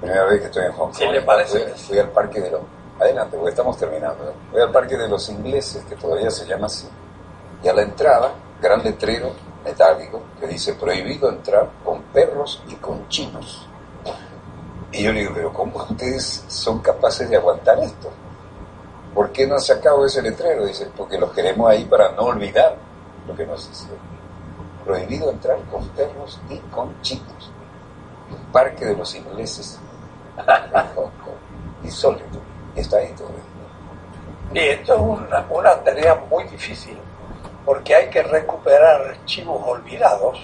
[0.00, 0.94] Primera vez que estoy en Hong Kong.
[0.94, 1.58] Sí, ¿le parece?
[1.60, 2.60] Fui, fui al parque de los.
[3.00, 4.32] Adelante, porque estamos terminando.
[4.50, 6.88] Fui al parque de los ingleses, que todavía se llama así.
[7.62, 9.30] Y a la entrada, gran letrero
[9.64, 13.66] metálico que dice prohibido entrar con perros y con chinos.
[14.92, 18.08] Y yo le digo, pero ¿cómo ustedes son capaces de aguantar esto?
[19.18, 20.64] ¿Por qué no han sacado ese letrero?
[20.64, 22.76] Dice, porque los queremos ahí para no olvidar
[23.26, 23.98] lo que nos hicieron.
[24.84, 27.50] Prohibido entrar con perros y con chinos.
[28.30, 29.80] Un parque de los ingleses.
[31.82, 32.38] Insólito.
[32.76, 33.42] Está ahí todavía.
[34.54, 36.96] Y esto es una, una tarea muy difícil,
[37.64, 40.38] porque hay que recuperar archivos olvidados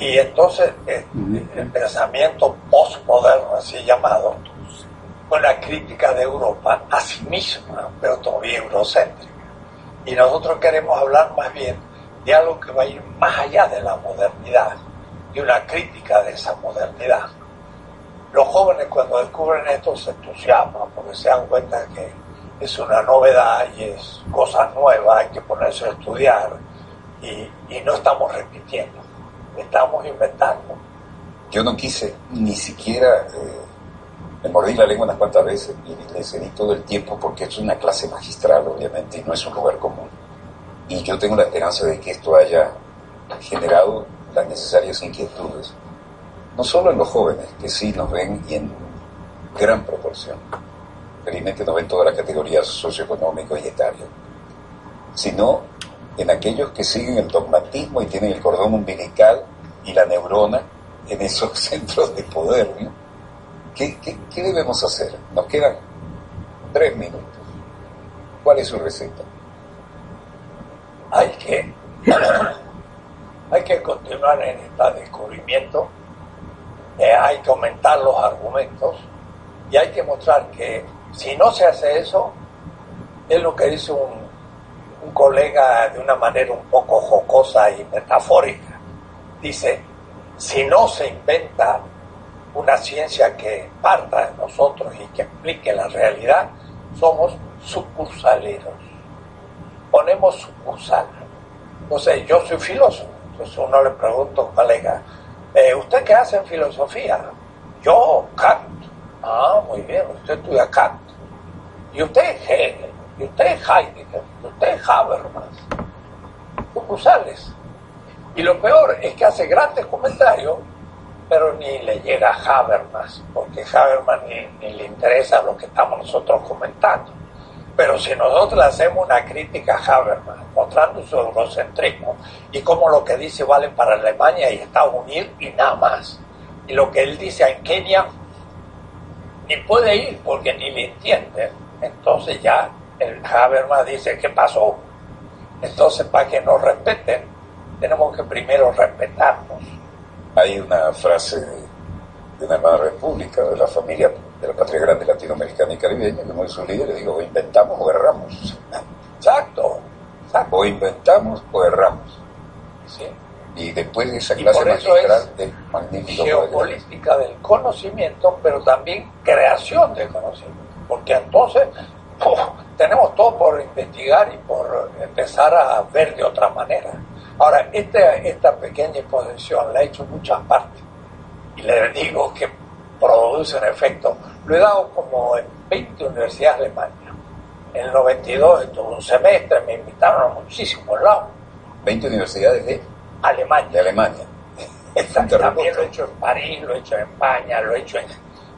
[0.00, 1.06] y entonces eh,
[1.54, 4.34] el pensamiento postmoderno, así llamado,
[5.30, 9.32] una crítica de Europa a sí misma, pero todavía eurocéntrica.
[10.06, 11.76] Y nosotros queremos hablar más bien
[12.24, 14.76] de algo que va a ir más allá de la modernidad,
[15.32, 17.28] de una crítica de esa modernidad.
[18.32, 22.10] Los jóvenes cuando descubren esto se entusiasman porque se dan cuenta que
[22.60, 26.50] es una novedad y es cosa nueva, hay que ponerse a estudiar
[27.22, 28.98] y, y no estamos repitiendo,
[29.56, 30.76] estamos inventando.
[31.50, 33.60] Yo no quise ni siquiera, eh,
[34.42, 37.58] me mordí la lengua unas cuantas veces y le cedí todo el tiempo porque es
[37.58, 40.08] una clase magistral, obviamente, y no es un lugar común.
[40.88, 42.70] Y yo tengo la esperanza de que esto haya
[43.40, 45.72] generado las necesarias inquietudes,
[46.56, 48.72] no solo en los jóvenes, que sí nos ven y en
[49.58, 50.38] gran proporción,
[51.24, 54.06] felizmente nos ven toda la categoría socioeconómico y etario,
[55.14, 55.62] sino
[56.16, 59.44] en aquellos que siguen el dogmatismo y tienen el cordón umbilical
[59.84, 60.62] y la neurona
[61.08, 62.74] en esos centros de poder.
[62.80, 62.97] ¿no?
[63.78, 65.14] ¿Qué, debemos hacer?
[65.32, 65.76] Nos quedan
[66.72, 67.22] tres minutos.
[68.42, 69.22] ¿Cuál es su receta?
[71.12, 71.72] Hay que,
[73.52, 75.88] hay que continuar en este descubrimiento,
[76.98, 78.96] eh, hay que aumentar los argumentos
[79.70, 82.32] y hay que mostrar que si no se hace eso,
[83.28, 88.80] es lo que dice un colega de una manera un poco jocosa y metafórica.
[89.40, 89.80] Dice,
[90.36, 91.80] si no se inventa
[92.58, 96.50] una ciencia que parta de nosotros y que explique la realidad,
[96.98, 98.74] somos sucursaleros.
[99.92, 101.06] Ponemos sucursal.
[101.82, 103.08] Entonces, yo soy filósofo.
[103.30, 105.02] Entonces uno le pregunta a un colega,
[105.54, 107.30] eh, ¿usted qué hace en filosofía?
[107.80, 108.84] Yo, Kant.
[109.22, 111.00] Ah, muy bien, usted estudia Kant.
[111.92, 115.44] Y usted es Hegel, y usted es Heidegger, y usted es Habermas.
[116.74, 117.52] Sucursales.
[118.34, 120.58] Y lo peor es que hace grandes comentarios,
[121.28, 126.42] pero ni le llega a Habermas, porque Habermas ni, le interesa lo que estamos nosotros
[126.48, 127.12] comentando.
[127.76, 132.16] Pero si nosotros hacemos una crítica a Habermas, mostrando su eurocentrismo
[132.50, 136.18] y cómo lo que dice vale para Alemania y Estados Unidos y nada más,
[136.66, 138.06] y lo que él dice en Kenia
[139.46, 141.50] ni puede ir porque ni le entiende,
[141.80, 144.76] entonces ya el Habermas dice, ¿qué pasó?
[145.62, 147.24] Entonces, para que nos respeten,
[147.80, 149.62] tenemos que primero respetarnos.
[150.38, 154.10] Hay una frase de, una hermana república de la familia
[154.40, 157.76] de la patria grande latinoamericana y caribeña, que uno de sus líderes digo, o inventamos
[157.80, 158.58] o erramos.
[159.18, 159.80] Exacto,
[160.24, 160.56] exacto.
[160.56, 162.20] O inventamos o erramos.
[162.86, 163.04] ¿sí?
[163.56, 166.24] Y después de esa clase magistral es magnífico.
[166.24, 170.62] Geopolítica del conocimiento, pero también creación del conocimiento.
[170.86, 171.66] porque entonces
[172.76, 176.92] tenemos todo por investigar y por empezar a ver de otra manera.
[177.38, 180.82] Ahora, este, esta pequeña exposición la he hecho en muchas partes
[181.56, 182.48] y le digo que
[182.98, 184.16] produce un efecto.
[184.46, 186.92] Lo he dado como en 20 universidades alemanas.
[187.74, 191.24] En el 92 estuve un semestre, me invitaron a muchísimos lados.
[191.84, 192.82] 20 universidades de,
[193.22, 193.68] Alemania.
[193.70, 194.24] de Alemania.
[194.94, 197.98] Esta- también lo he hecho en París, lo he hecho en España, lo he hecho
[197.98, 198.06] en...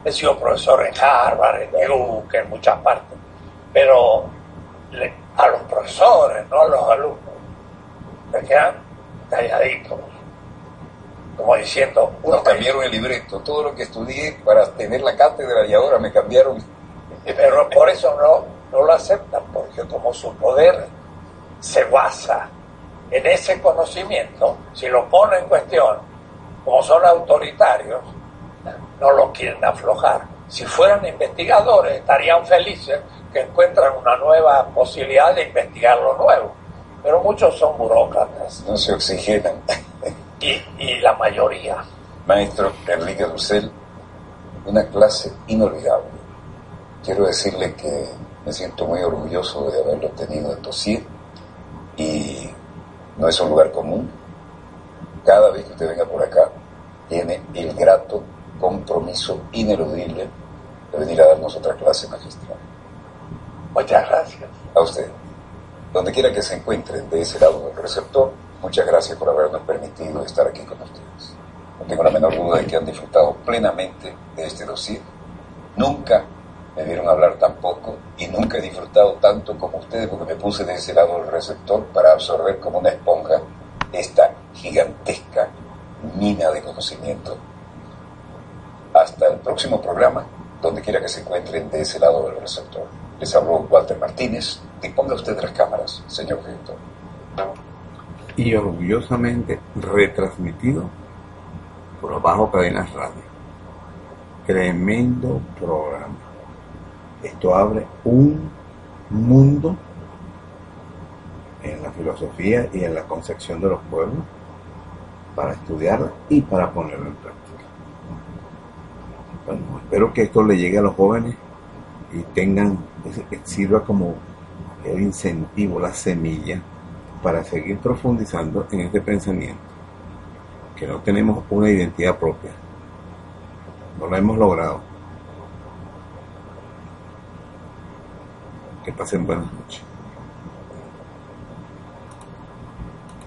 [0.03, 3.17] He sido profesor en Harvard, en Duke, en muchas partes.
[3.71, 4.23] Pero
[4.91, 7.30] le- a los profesores, no a los alumnos,
[8.31, 8.75] me quedan
[9.29, 9.99] calladitos.
[11.37, 15.73] Como diciendo, Nos cambiaron el libreto, todo lo que estudié para tener la cátedra y
[15.73, 16.57] ahora me cambiaron.
[17.25, 20.87] Pero por eso no, no lo aceptan, porque como su poder
[21.59, 22.49] se basa
[23.09, 25.97] en ese conocimiento, si lo pone en cuestión,
[26.63, 28.01] como son autoritarios,
[28.99, 30.21] no lo quieren aflojar.
[30.47, 32.99] Si fueran investigadores, estarían felices
[33.33, 36.53] que encuentran una nueva posibilidad de investigar lo nuevo.
[37.03, 39.55] Pero muchos son burócratas No se oxigenan.
[40.39, 41.83] y, y la mayoría.
[42.27, 43.71] Maestro Enrique Dussel,
[44.65, 46.09] una clase inolvidable.
[47.03, 48.09] Quiero decirle que
[48.45, 51.03] me siento muy orgulloso de haberlo tenido en dossier
[51.97, 52.49] y
[53.17, 54.09] no es un lugar común.
[55.25, 56.49] Cada vez que usted venga por acá,
[57.07, 58.23] tiene el grato
[58.59, 60.29] compromiso ineludible
[60.91, 62.57] de venir a darnos otra clase magistral.
[63.73, 64.49] Muchas gracias.
[64.75, 65.07] A usted,
[65.93, 68.31] donde quiera que se encuentren de ese lado del receptor,
[68.61, 71.35] muchas gracias por habernos permitido estar aquí con ustedes.
[71.79, 75.01] No tengo la menor duda de que han disfrutado plenamente de este dossier.
[75.75, 76.23] Nunca
[76.75, 80.63] me vieron hablar tan poco y nunca he disfrutado tanto como ustedes porque me puse
[80.63, 83.41] de ese lado del receptor para absorber como una esponja
[83.91, 85.49] esta gigantesca
[86.15, 87.37] mina de conocimiento.
[88.93, 90.25] Hasta el próximo programa,
[90.61, 92.85] donde quiera que se encuentren de ese lado del receptor.
[93.21, 94.59] Les habló Walter Martínez.
[94.81, 96.75] Disponga usted de las cámaras, señor director.
[98.35, 100.89] y orgullosamente retransmitido
[101.99, 103.21] por Abajo Cadenas Radio.
[104.47, 106.15] Tremendo programa.
[107.21, 108.49] Esto abre un
[109.09, 109.75] mundo
[111.61, 114.23] en la filosofía y en la concepción de los pueblos
[115.35, 117.63] para estudiarla y para ponerlo en práctica.
[119.45, 121.35] Bueno, espero que esto le llegue a los jóvenes
[122.13, 122.79] y tengan,
[123.43, 124.15] sirva como
[124.85, 126.61] el incentivo, la semilla
[127.21, 129.61] para seguir profundizando en este pensamiento,
[130.75, 132.51] que no tenemos una identidad propia,
[133.99, 134.81] no la hemos logrado.
[138.83, 139.90] Que pasen buenas noches.